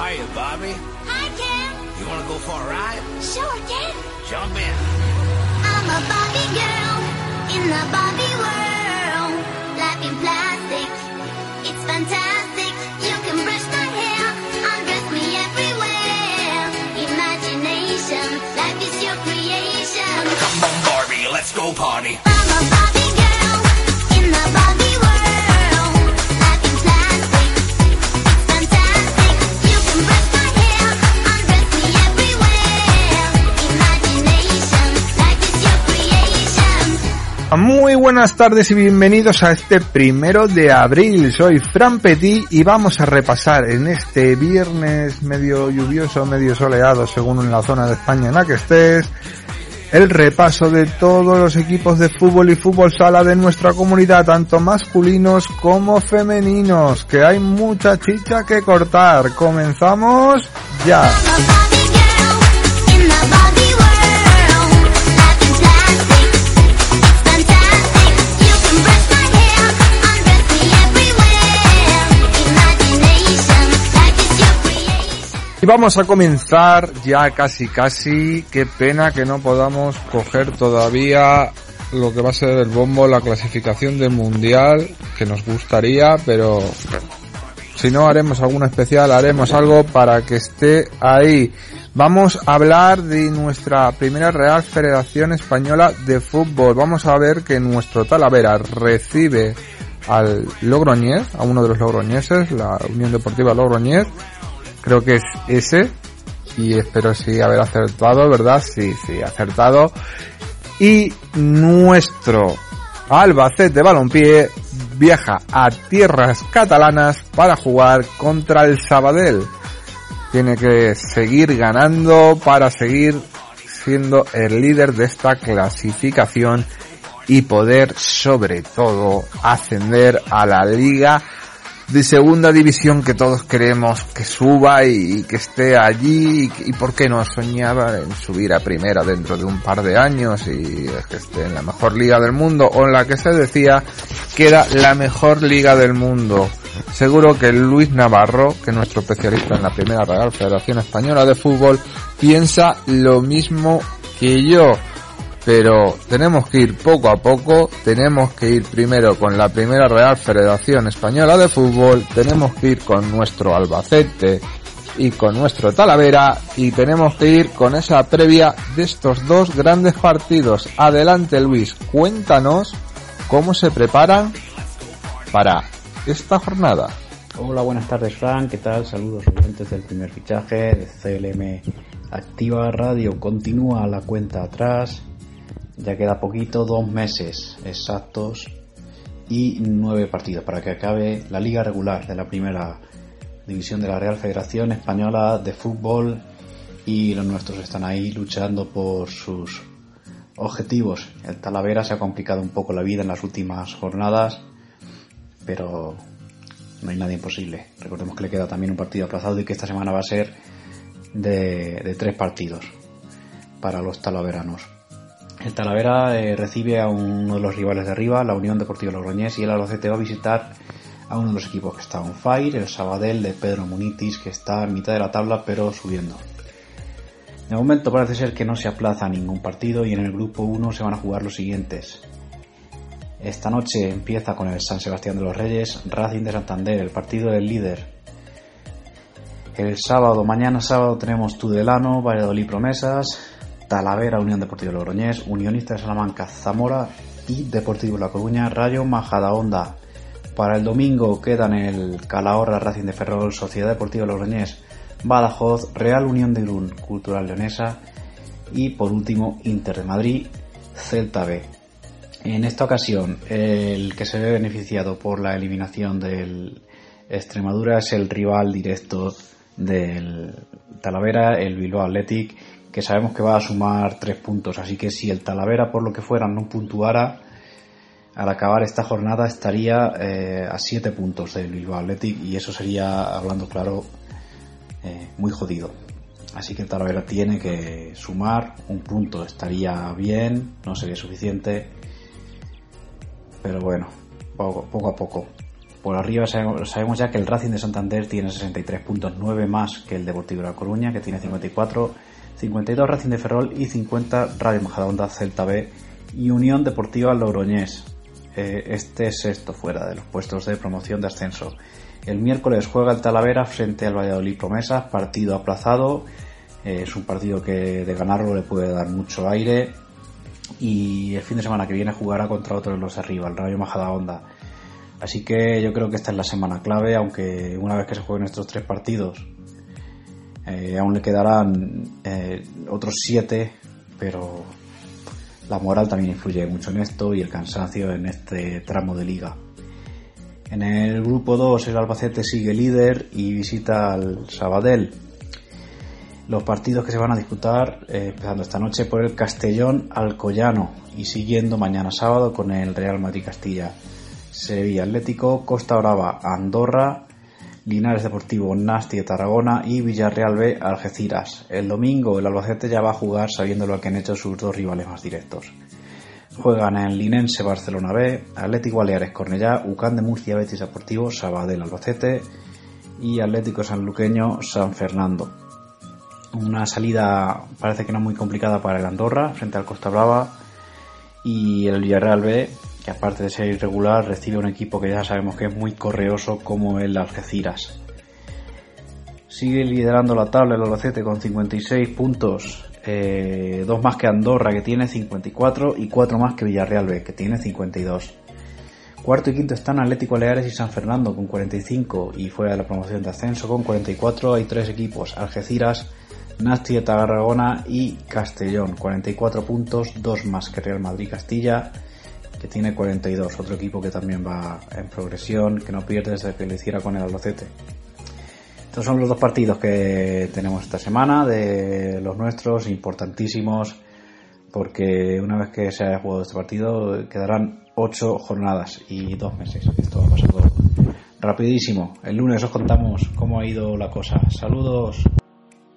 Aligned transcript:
Hiya, 0.00 0.24
Bobby. 0.32 0.72
Hi, 1.12 1.28
Ken. 1.36 1.76
You 2.00 2.08
want 2.08 2.24
to 2.24 2.28
go 2.32 2.40
for 2.40 2.56
a 2.56 2.72
ride? 2.72 3.04
Sure, 3.20 3.56
Ken. 3.68 3.92
Jump 4.32 4.56
in. 4.56 4.76
I'm 5.60 5.88
a 5.92 6.00
Bobby 6.08 6.44
girl 6.56 6.96
in 7.52 7.62
the 7.68 7.84
Bobby 7.92 8.30
world. 8.40 9.34
Life 9.76 10.00
in 10.00 10.14
plastic, 10.24 10.39
Muy 37.56 37.96
buenas 37.96 38.36
tardes 38.36 38.70
y 38.70 38.74
bienvenidos 38.74 39.42
a 39.42 39.50
este 39.50 39.80
primero 39.80 40.46
de 40.46 40.70
abril. 40.70 41.32
Soy 41.32 41.58
Fran 41.58 41.98
Petit 41.98 42.46
y 42.50 42.62
vamos 42.62 43.00
a 43.00 43.06
repasar 43.06 43.68
en 43.68 43.88
este 43.88 44.36
viernes 44.36 45.20
medio 45.22 45.68
lluvioso, 45.68 46.24
medio 46.24 46.54
soleado, 46.54 47.08
según 47.08 47.40
en 47.40 47.50
la 47.50 47.60
zona 47.60 47.86
de 47.86 47.94
España 47.94 48.28
en 48.28 48.34
la 48.34 48.44
que 48.44 48.54
estés, 48.54 49.08
el 49.90 50.08
repaso 50.08 50.70
de 50.70 50.86
todos 50.86 51.38
los 51.38 51.56
equipos 51.56 51.98
de 51.98 52.08
fútbol 52.08 52.50
y 52.50 52.54
fútbol 52.54 52.92
sala 52.96 53.24
de 53.24 53.34
nuestra 53.34 53.72
comunidad, 53.72 54.24
tanto 54.24 54.60
masculinos 54.60 55.48
como 55.60 56.00
femeninos, 56.00 57.04
que 57.04 57.24
hay 57.24 57.40
mucha 57.40 57.98
chicha 57.98 58.44
que 58.44 58.62
cortar. 58.62 59.34
Comenzamos 59.34 60.48
ya. 60.86 61.10
Y 75.62 75.66
vamos 75.66 75.98
a 75.98 76.04
comenzar 76.04 76.90
ya 77.04 77.30
casi 77.32 77.68
casi. 77.68 78.44
Qué 78.50 78.64
pena 78.64 79.12
que 79.12 79.26
no 79.26 79.40
podamos 79.40 79.94
coger 80.10 80.52
todavía 80.52 81.52
lo 81.92 82.14
que 82.14 82.22
va 82.22 82.30
a 82.30 82.32
ser 82.32 82.58
el 82.60 82.68
bombo, 82.68 83.06
la 83.06 83.20
clasificación 83.20 83.98
del 83.98 84.10
mundial, 84.10 84.88
que 85.18 85.26
nos 85.26 85.44
gustaría, 85.44 86.16
pero 86.24 86.62
si 87.74 87.90
no 87.90 88.06
haremos 88.06 88.40
algún 88.40 88.62
especial, 88.64 89.12
haremos 89.12 89.52
algo 89.52 89.84
para 89.84 90.22
que 90.22 90.36
esté 90.36 90.88
ahí. 90.98 91.52
Vamos 91.92 92.38
a 92.46 92.54
hablar 92.54 93.02
de 93.02 93.30
nuestra 93.30 93.90
primera 93.92 94.30
Real 94.30 94.62
Federación 94.62 95.32
Española 95.32 95.92
de 96.06 96.20
Fútbol. 96.20 96.74
Vamos 96.74 97.04
a 97.04 97.18
ver 97.18 97.42
que 97.42 97.60
nuestro 97.60 98.04
Talavera 98.04 98.56
recibe 98.58 99.54
al 100.08 100.46
Logroñés, 100.62 101.34
a 101.34 101.42
uno 101.42 101.62
de 101.62 101.68
los 101.68 101.78
logroñeses, 101.78 102.50
la 102.52 102.78
Unión 102.88 103.12
Deportiva 103.12 103.52
Logroñés, 103.52 104.06
creo 104.80 105.02
que 105.02 105.16
es 105.16 105.22
ese 105.48 105.90
y 106.56 106.78
espero 106.78 107.14
sí 107.14 107.40
haber 107.40 107.60
acertado, 107.60 108.28
¿verdad? 108.28 108.62
Sí, 108.62 108.94
sí, 109.06 109.22
acertado. 109.22 109.92
Y 110.78 111.12
nuestro 111.34 112.56
Albacete 113.08 113.82
Balompié 113.82 114.50
viaja 114.96 115.38
a 115.52 115.68
tierras 115.70 116.44
catalanas 116.52 117.22
para 117.34 117.56
jugar 117.56 118.04
contra 118.16 118.64
el 118.64 118.80
Sabadell. 118.80 119.42
Tiene 120.32 120.56
que 120.56 120.94
seguir 120.94 121.56
ganando 121.56 122.38
para 122.42 122.70
seguir 122.70 123.20
siendo 123.66 124.26
el 124.32 124.60
líder 124.60 124.92
de 124.92 125.06
esta 125.06 125.36
clasificación 125.36 126.64
y 127.26 127.42
poder 127.42 127.94
sobre 127.96 128.62
todo 128.62 129.24
ascender 129.42 130.22
a 130.30 130.46
la 130.46 130.64
liga 130.64 131.22
de 131.90 132.04
segunda 132.04 132.52
división 132.52 133.02
que 133.02 133.14
todos 133.14 133.42
queremos 133.42 134.04
que 134.14 134.24
suba 134.24 134.84
y, 134.84 135.24
que 135.24 135.36
esté 135.36 135.76
allí 135.76 136.44
y, 136.44 136.70
y 136.70 136.72
por 136.72 136.94
qué 136.94 137.08
no 137.08 137.24
soñaba 137.24 137.98
en 137.98 138.14
subir 138.14 138.52
a 138.52 138.60
primera 138.60 139.02
dentro 139.02 139.36
de 139.36 139.44
un 139.44 139.60
par 139.60 139.82
de 139.82 139.98
años 139.98 140.46
y 140.46 140.86
que 141.08 141.16
esté 141.16 141.46
en 141.46 141.54
la 141.54 141.62
mejor 141.62 141.96
liga 141.96 142.20
del 142.20 142.32
mundo 142.32 142.66
o 142.66 142.84
en 142.84 142.92
la 142.92 143.06
que 143.06 143.16
se 143.16 143.30
decía 143.30 143.82
que 144.36 144.48
era 144.48 144.66
la 144.74 144.94
mejor 144.94 145.42
liga 145.42 145.74
del 145.74 145.94
mundo. 145.94 146.48
Seguro 146.92 147.38
que 147.38 147.52
Luis 147.52 147.90
Navarro, 147.90 148.54
que 148.64 148.70
es 148.70 148.76
nuestro 148.76 149.00
especialista 149.00 149.56
en 149.56 149.62
la 149.62 149.74
primera 149.74 150.04
Real 150.04 150.30
Federación 150.30 150.78
Española 150.78 151.26
de 151.26 151.34
Fútbol, 151.34 151.78
piensa 152.20 152.76
lo 152.86 153.20
mismo 153.20 153.80
que 154.18 154.42
yo 154.42 154.72
pero 155.44 155.96
tenemos 156.08 156.48
que 156.48 156.58
ir 156.58 156.76
poco 156.76 157.08
a 157.08 157.16
poco, 157.16 157.70
tenemos 157.84 158.32
que 158.34 158.50
ir 158.50 158.64
primero 158.64 159.14
con 159.16 159.36
la 159.36 159.48
primera 159.48 159.88
Real 159.88 160.16
Federación 160.16 160.88
Española 160.88 161.36
de 161.36 161.48
Fútbol, 161.48 162.04
tenemos 162.14 162.54
que 162.54 162.68
ir 162.68 162.80
con 162.80 163.10
nuestro 163.10 163.54
Albacete 163.54 164.40
y 164.98 165.10
con 165.10 165.38
nuestro 165.38 165.72
Talavera 165.72 166.36
y 166.56 166.72
tenemos 166.72 167.14
que 167.14 167.28
ir 167.28 167.50
con 167.50 167.74
esa 167.74 168.02
previa 168.02 168.54
de 168.76 168.82
estos 168.82 169.26
dos 169.26 169.54
grandes 169.54 169.94
partidos. 169.94 170.68
Adelante 170.76 171.40
Luis, 171.40 171.74
cuéntanos 171.90 172.74
cómo 173.28 173.54
se 173.54 173.70
preparan 173.70 174.32
para 175.32 175.62
esta 176.06 176.38
jornada. 176.38 176.88
Hola, 177.38 177.62
buenas 177.62 177.88
tardes, 177.88 178.14
Frank. 178.14 178.50
¿Qué 178.50 178.58
tal? 178.58 178.84
Saludos 178.84 179.24
oyentes 179.26 179.70
del 179.70 179.82
primer 179.82 180.10
fichaje 180.10 180.74
de 180.74 180.86
CLM 180.86 181.72
Activa 182.10 182.70
Radio. 182.70 183.18
Continúa 183.18 183.86
la 183.86 184.00
cuenta 184.02 184.42
atrás. 184.42 185.02
Ya 185.82 185.96
queda 185.96 186.20
poquito, 186.20 186.64
dos 186.64 186.86
meses 186.86 187.56
exactos 187.64 188.46
y 189.30 189.60
nueve 189.60 190.06
partidos 190.08 190.44
para 190.44 190.60
que 190.60 190.70
acabe 190.70 191.24
la 191.30 191.40
liga 191.40 191.62
regular 191.62 192.06
de 192.06 192.14
la 192.14 192.28
primera 192.28 192.80
división 193.46 193.80
de 193.80 193.88
la 193.88 193.98
Real 193.98 194.16
Federación 194.16 194.72
Española 194.72 195.38
de 195.38 195.52
Fútbol 195.52 196.20
y 196.84 197.14
los 197.14 197.24
nuestros 197.24 197.58
están 197.58 197.84
ahí 197.84 198.12
luchando 198.12 198.68
por 198.68 199.08
sus 199.08 199.62
objetivos. 200.36 201.08
El 201.26 201.36
Talavera 201.36 201.82
se 201.82 201.94
ha 201.94 201.98
complicado 201.98 202.42
un 202.42 202.50
poco 202.50 202.72
la 202.72 202.82
vida 202.82 203.02
en 203.02 203.08
las 203.08 203.22
últimas 203.24 203.74
jornadas, 203.74 204.40
pero 205.46 205.96
no 206.82 206.90
hay 206.90 206.96
nada 206.96 207.12
imposible. 207.12 207.68
Recordemos 207.80 208.16
que 208.16 208.24
le 208.24 208.30
queda 208.30 208.46
también 208.46 208.72
un 208.72 208.76
partido 208.76 209.06
aplazado 209.06 209.38
y 209.40 209.44
que 209.44 209.54
esta 209.54 209.66
semana 209.66 209.92
va 209.92 210.00
a 210.00 210.02
ser 210.02 210.34
de, 211.14 211.80
de 211.82 211.94
tres 211.94 212.14
partidos 212.16 212.64
para 213.60 213.80
los 213.80 214.02
talaveranos. 214.02 214.79
El 215.44 215.54
Talavera 215.54 216.20
eh, 216.20 216.36
recibe 216.36 216.78
a 216.80 216.88
uno 216.88 217.36
de 217.36 217.40
los 217.40 217.56
rivales 217.56 217.86
de 217.86 217.92
arriba, 217.92 218.22
la 218.22 218.34
Unión 218.34 218.58
Deportiva 218.58 218.92
Logroñés, 218.92 219.38
y 219.38 219.44
el 219.44 219.50
Albacete 219.50 219.88
va 219.88 219.96
a 219.96 220.00
visitar 220.00 220.52
a 221.08 221.18
uno 221.18 221.28
de 221.28 221.34
los 221.34 221.46
equipos 221.46 221.74
que 221.74 221.80
está 221.80 222.00
on 222.00 222.14
fire, 222.14 222.56
el 222.56 222.68
Sabadell 222.68 223.22
de 223.22 223.32
Pedro 223.32 223.66
Munitis, 223.66 224.18
que 224.18 224.30
está 224.30 224.64
en 224.64 224.74
mitad 224.74 224.92
de 224.92 224.98
la 224.98 225.10
tabla 225.10 225.42
pero 225.44 225.72
subiendo. 225.72 226.16
De 227.48 227.56
momento 227.56 227.90
parece 227.90 228.14
ser 228.14 228.34
que 228.34 228.44
no 228.44 228.54
se 228.54 228.68
aplaza 228.68 229.08
ningún 229.08 229.40
partido 229.40 229.84
y 229.84 229.94
en 229.94 230.04
el 230.04 230.12
grupo 230.12 230.42
1 230.42 230.72
se 230.72 230.84
van 230.84 230.94
a 230.94 230.98
jugar 230.98 231.22
los 231.22 231.34
siguientes. 231.34 232.02
Esta 233.18 233.50
noche 233.50 233.90
empieza 233.90 234.36
con 234.36 234.48
el 234.48 234.60
San 234.60 234.78
Sebastián 234.78 235.16
de 235.16 235.24
los 235.24 235.36
Reyes, 235.36 235.82
Racing 235.86 236.22
de 236.22 236.32
Santander, 236.32 236.78
el 236.78 236.90
partido 236.90 237.30
del 237.30 237.46
líder. 237.46 237.92
El 239.56 239.76
sábado, 239.78 240.24
mañana 240.24 240.60
sábado 240.60 240.96
tenemos 240.96 241.36
Tudelano, 241.38 242.02
Valladolid 242.02 242.46
Promesas, 242.46 243.29
Talavera, 243.70 244.18
Unión 244.18 244.40
Deportiva 244.40 244.72
Logroñés, 244.72 245.22
Unionista 245.28 245.74
de 245.74 245.80
Salamanca, 245.80 246.26
Zamora 246.26 246.88
y 247.28 247.44
Deportivo 247.44 247.96
La 247.96 248.08
Coruña, 248.08 248.48
Rayo 248.48 248.84
Majadahonda. 248.84 249.76
Para 250.34 250.56
el 250.56 250.64
domingo 250.64 251.20
quedan 251.22 251.54
el 251.54 252.04
Calahorra 252.08 252.58
Racing 252.58 252.86
de 252.86 252.92
Ferrol, 252.92 253.32
Sociedad 253.32 253.68
Deportiva 253.68 254.06
Logroñés, 254.06 254.60
Badajoz, 255.04 255.72
Real 255.72 256.04
Unión 256.04 256.34
de 256.34 256.40
Irún, 256.40 256.70
Cultural 256.70 257.26
Leonesa 257.26 257.78
y 258.52 258.70
por 258.70 258.90
último 258.90 259.38
Inter 259.44 259.76
de 259.76 259.84
Madrid, 259.84 260.26
Celta 260.74 261.24
B. 261.24 261.40
En 262.24 262.42
esta 262.42 262.64
ocasión, 262.64 263.18
el 263.28 263.94
que 263.94 264.04
se 264.04 264.18
ve 264.18 264.32
beneficiado 264.32 264.98
por 264.98 265.20
la 265.20 265.36
eliminación 265.36 266.00
del 266.00 266.60
Extremadura 267.08 267.78
es 267.78 267.92
el 267.92 268.10
rival 268.10 268.52
directo 268.52 269.14
del 269.56 270.34
Talavera, 270.82 271.40
el 271.40 271.56
Bilbao 271.56 271.82
Athletic, 271.82 272.36
que 272.72 272.82
sabemos 272.82 273.12
que 273.12 273.22
va 273.22 273.36
a 273.36 273.40
sumar 273.40 273.98
tres 273.98 274.16
puntos. 274.16 274.58
Así 274.58 274.76
que 274.76 274.90
si 274.90 275.10
el 275.10 275.22
Talavera, 275.22 275.70
por 275.70 275.82
lo 275.82 275.92
que 275.92 276.02
fuera, 276.02 276.28
no 276.28 276.48
puntuara, 276.48 277.20
al 278.14 278.28
acabar 278.28 278.62
esta 278.62 278.82
jornada 278.82 279.26
estaría 279.26 279.92
eh, 279.98 280.46
a 280.48 280.58
siete 280.58 280.92
puntos 280.92 281.34
del 281.34 281.50
Bilbao 281.50 281.78
Athletic 281.78 282.22
y 282.22 282.36
eso 282.36 282.52
sería, 282.52 283.16
hablando 283.16 283.48
claro, 283.48 283.84
eh, 284.82 285.08
muy 285.18 285.30
jodido. 285.30 285.70
Así 286.34 286.54
que 286.54 286.62
el 286.62 286.68
Talavera 286.68 287.04
tiene 287.04 287.38
que 287.38 287.92
sumar 287.94 288.54
un 288.68 288.80
punto, 288.80 289.24
estaría 289.24 289.92
bien, 289.94 290.54
no 290.64 290.76
sería 290.76 290.94
suficiente, 290.94 291.68
pero 293.42 293.60
bueno, 293.60 293.88
poco, 294.36 294.64
poco 294.70 294.88
a 294.88 294.94
poco. 294.94 295.26
Por 295.82 295.96
arriba 295.96 296.26
sabemos 296.26 296.98
ya 296.98 297.10
que 297.10 297.18
el 297.18 297.26
Racing 297.26 297.50
de 297.50 297.58
Santander 297.58 298.06
tiene 298.06 298.30
63 298.30 298.82
puntos, 298.82 299.14
9 299.18 299.46
más 299.46 299.78
que 299.78 299.96
el 299.96 300.04
Deportivo 300.04 300.42
de 300.42 300.48
La 300.48 300.54
Coruña, 300.54 300.92
que 300.92 301.00
tiene 301.00 301.18
54, 301.18 301.94
52 302.40 302.88
Racing 302.88 303.10
de 303.10 303.18
Ferrol 303.18 303.52
y 303.54 303.66
50 303.66 304.36
Radio 304.38 304.62
Majadahonda 304.62 305.10
Celta 305.10 305.44
B 305.44 305.68
y 306.16 306.30
Unión 306.30 306.64
Deportiva 306.64 307.12
Logroñés. 307.12 307.84
Eh, 308.34 308.64
este 308.68 309.08
es 309.08 309.20
sexto 309.20 309.52
fuera 309.52 309.86
de 309.86 309.96
los 309.96 310.04
puestos 310.04 310.46
de 310.46 310.56
promoción 310.56 311.02
de 311.02 311.08
ascenso. 311.08 311.54
El 312.06 312.18
miércoles 312.18 312.66
juega 312.66 312.92
el 312.92 313.02
Talavera 313.02 313.44
frente 313.44 313.86
al 313.86 313.94
Valladolid 313.94 314.38
Promesas, 314.38 314.84
partido 314.84 315.34
aplazado. 315.36 316.06
Eh, 316.64 316.84
es 316.84 316.96
un 316.96 317.04
partido 317.04 317.42
que 317.42 317.84
de 317.84 317.94
ganarlo 317.94 318.34
le 318.34 318.42
puede 318.42 318.72
dar 318.72 318.88
mucho 318.88 319.28
aire. 319.28 319.74
Y 320.58 321.14
el 321.16 321.22
fin 321.22 321.36
de 321.36 321.42
semana 321.42 321.66
que 321.66 321.74
viene 321.74 321.92
jugará 321.92 322.26
contra 322.26 322.56
otro 322.56 322.72
de 322.72 322.78
los 322.78 322.96
arriba, 322.96 323.28
el 323.28 323.36
Rayo 323.36 323.58
Majadahonda. 323.58 324.22
Así 324.98 325.24
que 325.24 325.60
yo 325.60 325.74
creo 325.74 325.90
que 325.90 325.96
esta 325.96 326.10
es 326.10 326.16
la 326.16 326.24
semana 326.24 326.62
clave, 326.62 326.96
aunque 326.96 327.58
una 327.60 327.76
vez 327.76 327.86
que 327.86 327.96
se 327.96 328.00
jueguen 328.00 328.24
estos 328.24 328.46
tres 328.46 328.64
partidos, 328.64 329.26
eh, 330.50 330.78
aún 330.78 330.94
le 330.94 331.00
quedarán 331.00 332.00
eh, 332.02 332.42
otros 332.68 332.94
siete, 332.96 333.52
pero 333.98 334.44
la 335.48 335.58
moral 335.58 335.88
también 335.88 336.10
influye 336.10 336.46
mucho 336.46 336.70
en 336.70 336.78
esto 336.78 337.14
y 337.14 337.20
el 337.20 337.28
cansancio 337.28 337.92
en 337.92 338.06
este 338.06 338.60
tramo 338.60 338.96
de 338.96 339.04
liga. 339.04 339.36
En 340.50 340.62
el 340.62 341.02
grupo 341.02 341.36
2 341.36 341.68
el 341.68 341.76
Albacete 341.76 342.24
sigue 342.24 342.52
líder 342.52 343.08
y 343.12 343.32
visita 343.32 343.92
al 343.92 344.28
Sabadell. 344.28 344.92
Los 346.26 346.42
partidos 346.42 346.84
que 346.84 346.92
se 346.92 346.98
van 346.98 347.12
a 347.12 347.16
disputar 347.16 347.86
eh, 347.88 348.08
empezando 348.08 348.42
esta 348.42 348.58
noche 348.58 348.84
por 348.86 349.04
el 349.04 349.14
Castellón 349.14 349.88
Alcoyano 349.92 350.70
y 350.96 351.04
siguiendo 351.04 351.58
mañana 351.58 351.92
sábado 351.92 352.32
con 352.32 352.50
el 352.50 352.74
Real 352.74 352.98
Madrid 352.98 353.24
Castilla. 353.24 353.72
Sevilla 354.30 354.84
Atlético, 354.84 355.44
Costa 355.44 355.76
Brava 355.76 356.18
Andorra, 356.22 357.06
Linares 357.70 358.02
Deportivo 358.02 358.54
Nasti 358.56 358.96
de 358.96 359.04
Tarragona 359.04 359.62
y 359.64 359.80
Villarreal 359.80 360.36
B 360.36 360.58
Algeciras. 360.60 361.46
El 361.48 361.68
domingo 361.68 362.18
el 362.18 362.26
Albacete 362.26 362.68
ya 362.68 362.80
va 362.80 362.90
a 362.90 362.94
jugar 362.94 363.30
sabiendo 363.30 363.64
lo 363.64 363.80
que 363.80 363.88
han 363.88 363.96
hecho 363.96 364.16
sus 364.16 364.36
dos 364.36 364.56
rivales 364.56 364.88
más 364.88 365.02
directos. 365.02 365.52
Juegan 366.36 366.76
en 366.76 366.98
Linense 366.98 367.44
Barcelona 367.44 367.92
B, 367.92 368.24
Atlético 368.34 368.78
Baleares 368.78 369.12
Cornellá, 369.12 369.62
Ucán 369.64 369.94
de 369.94 370.02
Murcia 370.02 370.36
Betis 370.36 370.58
Deportivo, 370.58 371.12
Sabadell 371.12 371.62
Albacete 371.62 372.22
y 373.00 373.20
Atlético 373.20 373.62
Sanluqueño 373.62 374.42
San 374.42 374.74
Fernando. 374.74 375.30
Una 376.32 376.66
salida 376.66 377.44
parece 377.60 377.86
que 377.86 377.92
no 377.92 378.00
muy 378.00 378.14
complicada 378.14 378.60
para 378.60 378.80
el 378.80 378.86
Andorra 378.86 379.30
frente 379.30 379.58
al 379.58 379.64
Costa 379.64 379.90
Brava 379.90 380.38
y 381.22 381.68
el 381.68 381.82
Villarreal 381.82 382.20
B, 382.20 382.50
que 382.84 382.90
aparte 382.90 383.22
de 383.22 383.30
ser 383.30 383.46
irregular 383.46 384.06
recibe 384.06 384.38
un 384.38 384.48
equipo 384.48 384.80
que 384.80 384.90
ya 384.90 385.04
sabemos 385.04 385.36
que 385.36 385.46
es 385.46 385.56
muy 385.56 385.72
correoso 385.72 386.38
como 386.38 386.80
el 386.80 386.96
Algeciras. 386.96 387.78
Sigue 389.28 389.64
liderando 389.64 390.14
la 390.14 390.30
tabla 390.30 390.56
el 390.56 390.62
Albacete 390.62 391.02
con 391.02 391.20
56 391.20 391.88
puntos, 391.90 392.68
eh, 392.84 393.64
dos 393.66 393.82
más 393.82 393.96
que 393.96 394.06
Andorra 394.06 394.50
que 394.50 394.62
tiene 394.62 394.88
54 394.88 395.74
y 395.76 395.88
cuatro 395.88 396.18
más 396.18 396.34
que 396.34 396.44
Villarreal 396.44 396.86
B 396.86 397.02
que 397.02 397.12
tiene 397.12 397.38
52. 397.38 398.14
Cuarto 399.02 399.30
y 399.30 399.34
quinto 399.34 399.54
están 399.54 399.80
Atlético 399.80 400.14
Baleares 400.14 400.46
y 400.46 400.50
San 400.50 400.68
Fernando 400.68 401.14
con 401.14 401.26
45 401.26 402.12
y 402.16 402.28
fuera 402.28 402.52
de 402.52 402.58
la 402.58 402.66
promoción 402.66 403.02
de 403.02 403.10
ascenso 403.10 403.48
con 403.48 403.62
44 403.62 404.34
hay 404.34 404.44
tres 404.44 404.68
equipos, 404.68 405.16
Algeciras, 405.16 405.90
Nasti 406.38 406.74
de 406.74 406.82
Tarragona 406.82 407.64
y 407.66 407.92
Castellón, 408.08 408.76
44 408.76 409.42
puntos, 409.42 409.92
dos 410.02 410.26
más 410.26 410.50
que 410.50 410.60
Real 410.60 410.80
Madrid 410.80 411.08
Castilla 411.08 411.72
que 412.40 412.48
tiene 412.48 412.74
42, 412.74 413.38
otro 413.38 413.54
equipo 413.54 413.80
que 413.80 413.90
también 413.90 414.24
va 414.26 414.60
en 414.74 414.88
progresión, 414.88 415.58
que 415.58 415.72
no 415.72 415.84
pierde 415.84 416.12
desde 416.12 416.34
que 416.34 416.46
lo 416.46 416.54
hiciera 416.54 416.80
con 416.80 416.96
el 416.96 417.02
Albacete. 417.02 417.46
Estos 418.64 418.84
son 418.84 418.98
los 418.98 419.08
dos 419.08 419.18
partidos 419.18 419.58
que 419.58 420.30
tenemos 420.32 420.62
esta 420.62 420.78
semana, 420.78 421.26
de 421.26 422.00
los 422.00 422.16
nuestros, 422.16 422.68
importantísimos, 422.68 423.76
porque 424.52 425.20
una 425.20 425.38
vez 425.38 425.50
que 425.50 425.70
se 425.70 425.84
haya 425.84 425.98
jugado 425.98 426.22
este 426.22 426.34
partido 426.34 427.08
quedarán 427.08 427.64
ocho 427.74 428.18
jornadas 428.18 428.80
y 428.88 429.16
dos 429.16 429.36
meses. 429.36 429.68
Esto 429.76 430.02
ha 430.02 430.08
pasado 430.08 430.40
rapidísimo. 431.20 431.94
El 432.02 432.16
lunes 432.16 432.42
os 432.42 432.50
contamos 432.50 433.10
cómo 433.16 433.40
ha 433.40 433.46
ido 433.46 433.76
la 433.76 433.90
cosa. 433.90 434.20
Saludos. 434.30 435.04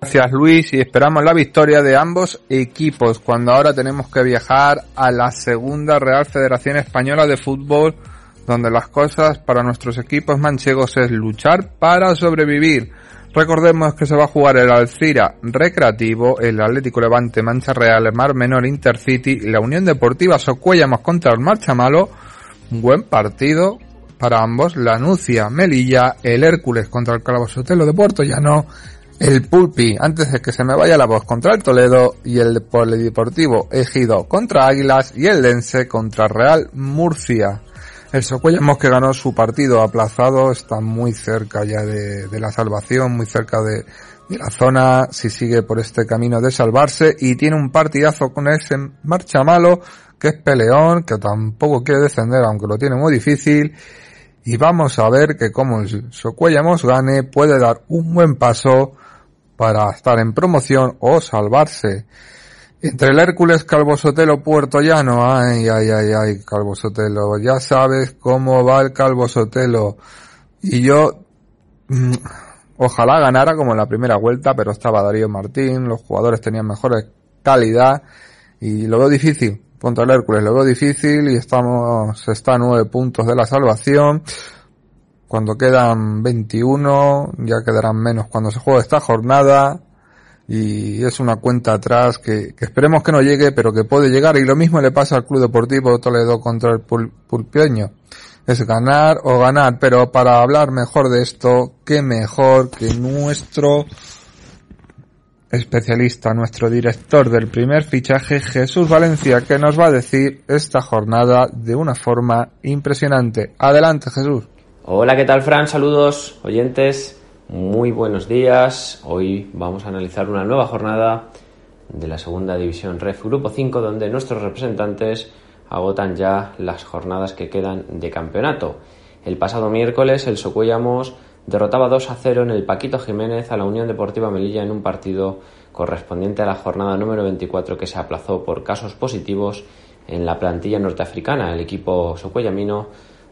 Gracias 0.04 0.34
Luis 0.34 0.74
y 0.74 0.82
esperamos 0.82 1.24
la 1.24 1.32
victoria 1.32 1.82
de 1.82 1.96
ambos 1.96 2.42
equipos 2.50 3.20
cuando 3.20 3.54
ahora 3.54 3.74
tenemos 3.74 4.12
que 4.12 4.22
viajar 4.22 4.84
a 4.98 5.12
la 5.12 5.32
segunda 5.32 5.98
Real 5.98 6.26
Federación 6.26 6.76
Española 6.76 7.26
de 7.26 7.38
Fútbol 7.38 7.96
donde 8.46 8.70
las 8.70 8.90
cosas 8.90 9.40
para 9.40 9.64
nuestros 9.64 9.98
equipos 9.98 10.38
manchegos 10.38 10.98
es 10.98 11.10
luchar 11.10 11.76
para 11.80 12.14
sobrevivir. 12.16 12.92
Recordemos 13.34 13.94
que 13.94 14.06
se 14.06 14.18
va 14.18 14.26
a 14.26 14.28
jugar 14.28 14.58
el 14.58 14.74
Alcira 14.74 15.36
Recreativo, 15.42 16.38
el 16.38 16.60
Atlético 16.60 17.00
Levante 17.00 17.42
Mancha 17.42 17.72
Real, 17.72 18.06
el 18.06 18.14
Mar 18.14 18.36
Menor 18.36 18.66
Intercity, 18.66 19.40
la 19.40 19.62
Unión 19.62 19.86
Deportiva 19.86 20.38
Socuellamos 20.38 21.00
contra 21.00 21.32
el 21.32 21.40
Marchamalo. 21.40 22.10
Buen 22.72 23.04
partido 23.04 23.78
para 24.18 24.44
ambos. 24.44 24.76
La 24.76 25.00
Nucia 25.00 25.50
Melilla, 25.50 26.18
el 26.22 26.44
Hércules 26.44 26.90
contra 26.90 27.16
el 27.16 27.24
Calabo 27.24 27.48
Sotelo 27.48 27.86
de 27.86 27.94
Puerto 27.94 28.22
Llano, 28.22 28.66
el 29.19 29.48
Pulpi, 29.48 29.95
antes 30.00 30.31
de 30.31 30.42
que 30.42 30.51
se 30.51 30.63
me 30.63 30.75
vaya 30.75 30.98
la 30.98 31.06
voz, 31.06 31.24
contra 31.24 31.54
el 31.54 31.63
Toledo 31.63 32.15
y 32.24 32.39
el 32.39 32.62
Polideportivo 32.63 33.68
Ejido 33.71 34.27
contra 34.27 34.68
Águilas 34.68 35.13
y 35.15 35.27
el 35.27 35.42
Dense 35.42 35.88
contra 35.88 36.27
Real 36.27 36.69
Murcia. 36.74 37.62
El 38.12 38.24
Socuellamos 38.24 38.77
que 38.77 38.89
ganó 38.89 39.13
su 39.13 39.33
partido 39.33 39.81
aplazado 39.81 40.51
está 40.51 40.80
muy 40.80 41.13
cerca 41.13 41.63
ya 41.63 41.81
de, 41.81 42.27
de 42.27 42.39
la 42.39 42.51
salvación, 42.51 43.15
muy 43.15 43.25
cerca 43.25 43.62
de, 43.62 43.86
de, 44.30 44.38
la 44.38 44.50
zona, 44.50 45.07
si 45.10 45.30
sigue 45.30 45.63
por 45.63 45.80
este 45.80 46.06
camino 46.06 46.39
de 46.39 46.51
salvarse 46.51 47.16
y 47.18 47.36
tiene 47.36 47.56
un 47.56 47.71
partidazo 47.71 48.31
con 48.31 48.48
ese 48.48 48.75
marcha 49.04 49.44
malo 49.44 49.81
que 50.19 50.27
es 50.30 50.36
peleón, 50.36 51.04
que 51.04 51.18
tampoco 51.18 51.83
quiere 51.83 52.01
descender 52.01 52.44
aunque 52.44 52.68
lo 52.68 52.77
tiene 52.77 52.95
muy 52.95 53.13
difícil 53.13 53.74
y 54.45 54.57
vamos 54.57 55.00
a 55.00 55.10
ver 55.10 55.38
que 55.38 55.51
como 55.51 55.81
el 55.81 56.12
Socuellamos 56.12 56.84
gane 56.84 57.24
puede 57.24 57.60
dar 57.60 57.81
un 57.88 58.13
buen 58.13 58.36
paso 58.36 58.94
para 59.56 59.90
estar 59.92 60.19
en 60.19 60.34
promoción 60.34 60.98
o 61.00 61.22
salvarse. 61.22 62.06
Entre 62.81 63.10
el 63.10 63.19
Hércules, 63.19 63.63
Calvo 63.63 63.95
Sotelo, 63.95 64.44
Puerto 64.44 64.81
Llano, 64.81 65.25
ay, 65.25 65.69
ay, 65.69 65.90
ay, 65.90 66.12
ay, 66.12 66.44
Calvo 66.45 66.75
Sotelo, 66.75 67.38
ya 67.42 67.62
sabes 67.62 68.16
cómo 68.19 68.66
va 68.66 68.81
el 68.81 68.92
Calvo 68.92 69.30
Sotelo. 69.30 69.95
Y 70.62 70.81
yo, 70.81 71.24
mmm, 71.88 72.14
ojalá 72.78 73.19
ganara 73.21 73.56
como 73.56 73.71
en 73.71 73.78
la 73.78 73.88
primera 73.88 74.18
vuelta, 74.18 74.54
pero 74.54 74.71
estaba 74.71 75.02
Darío 75.02 75.30
Martín, 75.30 75.88
los 75.88 76.02
jugadores 76.02 76.42
tenían 76.42 76.68
mejores 76.68 77.06
calidad 77.42 78.04
y 78.59 78.88
lo 78.88 79.00
veo 79.00 79.09
difícil 79.09 79.62
contra 79.83 80.06
el 80.06 80.11
Hércules, 80.11 80.42
lo 80.42 80.54
veo 80.54 80.63
difícil 80.63 81.30
y 81.30 81.35
estamos, 81.35 82.25
está 82.30 82.54
a 82.54 82.57
nueve 82.57 82.85
puntos 82.85 83.28
de 83.28 83.35
la 83.35 83.45
salvación. 83.45 84.23
Cuando 85.28 85.57
quedan 85.57 86.23
21, 86.23 87.33
ya 87.40 87.56
quedarán 87.66 87.97
menos 87.97 88.28
cuando 88.28 88.49
se 88.49 88.59
juegue 88.59 88.80
esta 88.80 89.02
jornada 89.02 89.81
y 90.47 91.04
es 91.04 91.19
una 91.19 91.35
cuenta 91.35 91.73
atrás 91.73 92.18
que, 92.18 92.56
que, 92.56 92.63
esperemos 92.63 93.04
que 93.04 93.11
no 93.11 93.21
llegue, 93.21 93.52
pero 93.52 93.73
que 93.73 93.83
puede 93.83 94.07
llegar. 94.07 94.37
Y 94.37 94.45
lo 94.45 94.56
mismo 94.56 94.80
le 94.80 94.92
pasa 94.92 95.18
al 95.18 95.25
Club 95.25 95.42
Deportivo 95.42 95.99
Toledo 95.99 96.40
contra 96.40 96.71
el 96.71 96.80
Pul. 96.80 97.11
Es 98.47 98.66
ganar 98.66 99.19
o 99.25 99.37
ganar, 99.40 99.80
pero 99.80 100.13
para 100.13 100.42
hablar 100.42 100.71
mejor 100.71 101.09
de 101.09 101.21
esto, 101.21 101.73
qué 101.83 102.02
mejor 102.02 102.69
que 102.69 102.94
nuestro 102.94 103.83
especialista, 105.54 106.33
nuestro 106.33 106.68
director 106.68 107.30
del 107.30 107.48
primer 107.48 107.83
fichaje, 107.83 108.40
Jesús 108.40 108.90
Valencia, 108.90 109.42
que 109.42 109.60
nos 109.60 109.80
va 109.80 109.86
a 109.86 109.92
decir 109.92 110.42
esta 110.48 110.81
jornada 110.81 111.48
de 111.54 111.76
una 111.76 111.94
forma 111.94 112.50
impresionante. 112.64 113.54
Adelante, 113.60 114.10
Jesús. 114.10 114.45
Hola, 114.86 115.16
¿qué 115.16 115.26
tal, 115.26 115.44
Fran? 115.44 115.68
Saludos, 115.68 116.40
oyentes. 116.44 117.22
Muy 117.50 117.92
buenos 117.92 118.28
días. 118.28 119.02
Hoy 119.06 119.52
vamos 119.54 119.86
a 119.86 119.90
analizar 119.90 120.28
una 120.28 120.44
nueva 120.44 120.66
jornada 120.66 121.30
de 121.88 122.07
la 122.07 122.18
segunda 122.18 122.57
división 122.57 123.00
REF 123.00 123.24
Grupo 123.24 123.50
5 123.50 123.80
donde 123.80 124.10
nuestros 124.10 124.42
representantes 124.42 125.31
agotan 125.69 126.16
ya 126.16 126.54
las 126.57 126.83
jornadas 126.83 127.33
que 127.33 127.50
quedan 127.50 128.00
de 128.00 128.10
campeonato. 128.10 128.78
El 129.24 129.38
pasado 129.38 129.69
miércoles 129.69 130.26
el 130.26 130.38
Socuellamos 130.38 131.14
derrotaba 131.45 131.90
2 131.90 132.09
a 132.09 132.16
0 132.16 132.44
en 132.44 132.52
el 132.52 132.64
Paquito 132.64 133.00
Jiménez 133.00 133.52
a 133.52 133.57
la 133.57 133.66
Unión 133.66 133.88
Deportiva 133.88 134.31
Melilla 134.31 134.64
en 134.64 134.71
un 134.71 134.81
partido 134.81 135.40
correspondiente 135.71 136.42
a 136.42 136.45
la 136.45 136.56
jornada 136.56 136.95
número 136.97 137.23
24 137.23 137.78
que 137.78 137.88
se 137.88 138.00
aplazó 138.00 138.44
por 138.44 138.64
casos 138.64 138.94
positivos 138.94 139.64
en 140.07 140.26
la 140.26 140.40
plantilla 140.40 140.80
norteafricana. 140.80 141.54
El 141.54 141.59
equipo 141.59 142.16
socuellamino 142.18 142.88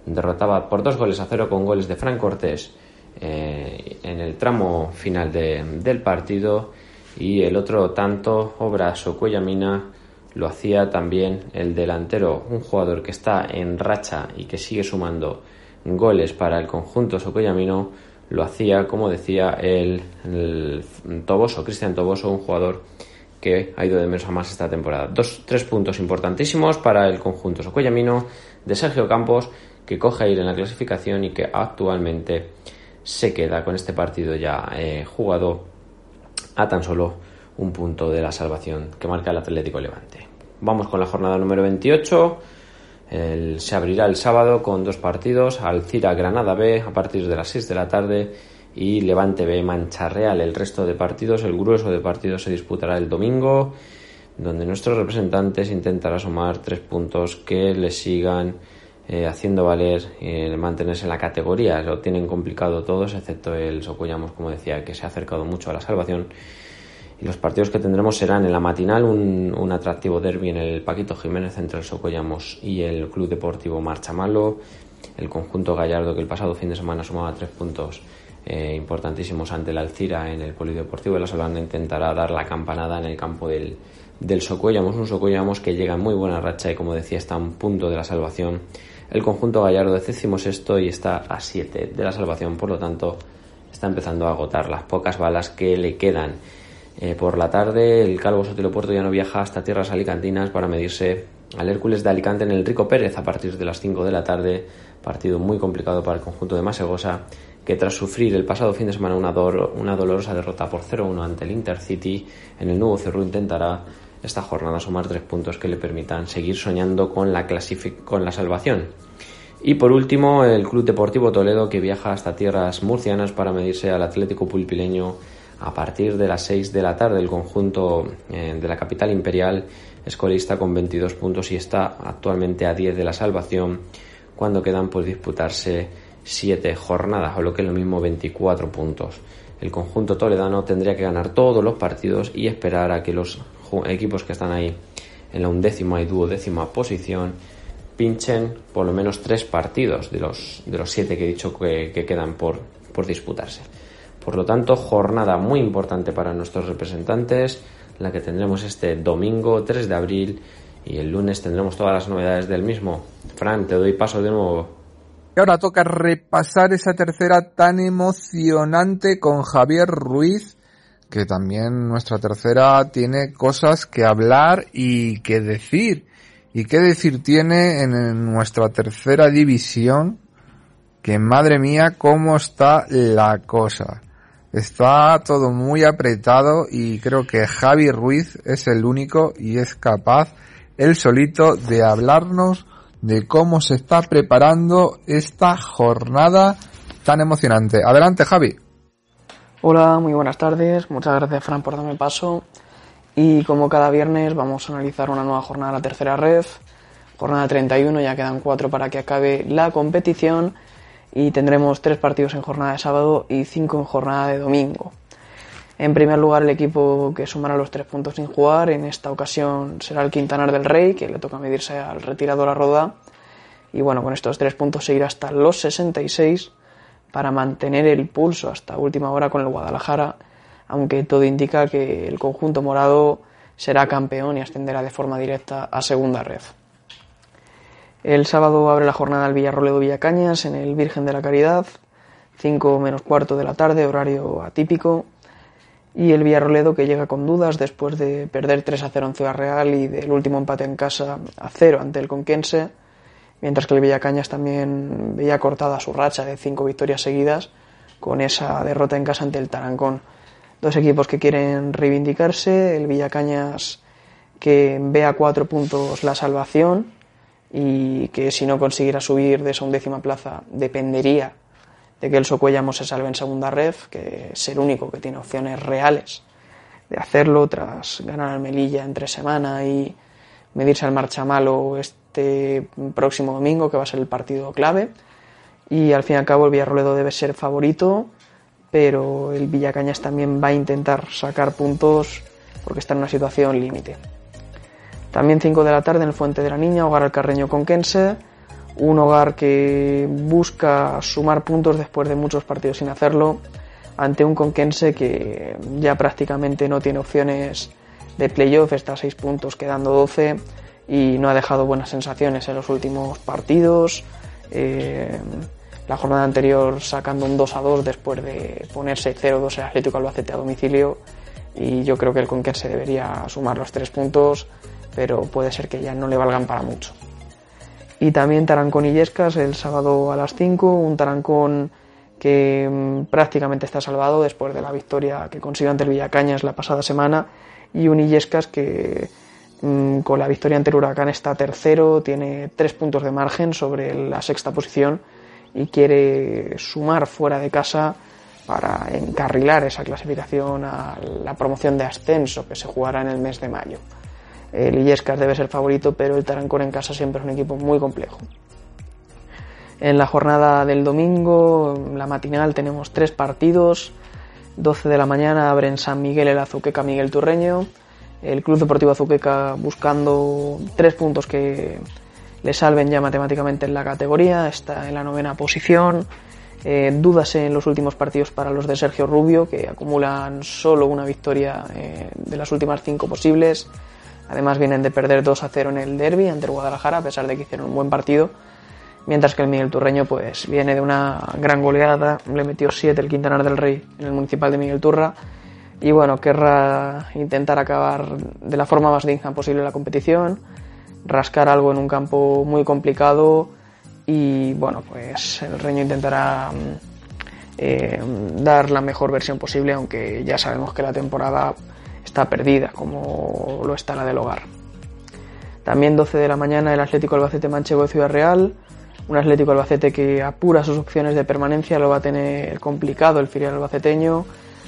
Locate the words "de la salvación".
38.10-38.92, 87.88-88.62, 91.96-92.58, 132.98-133.80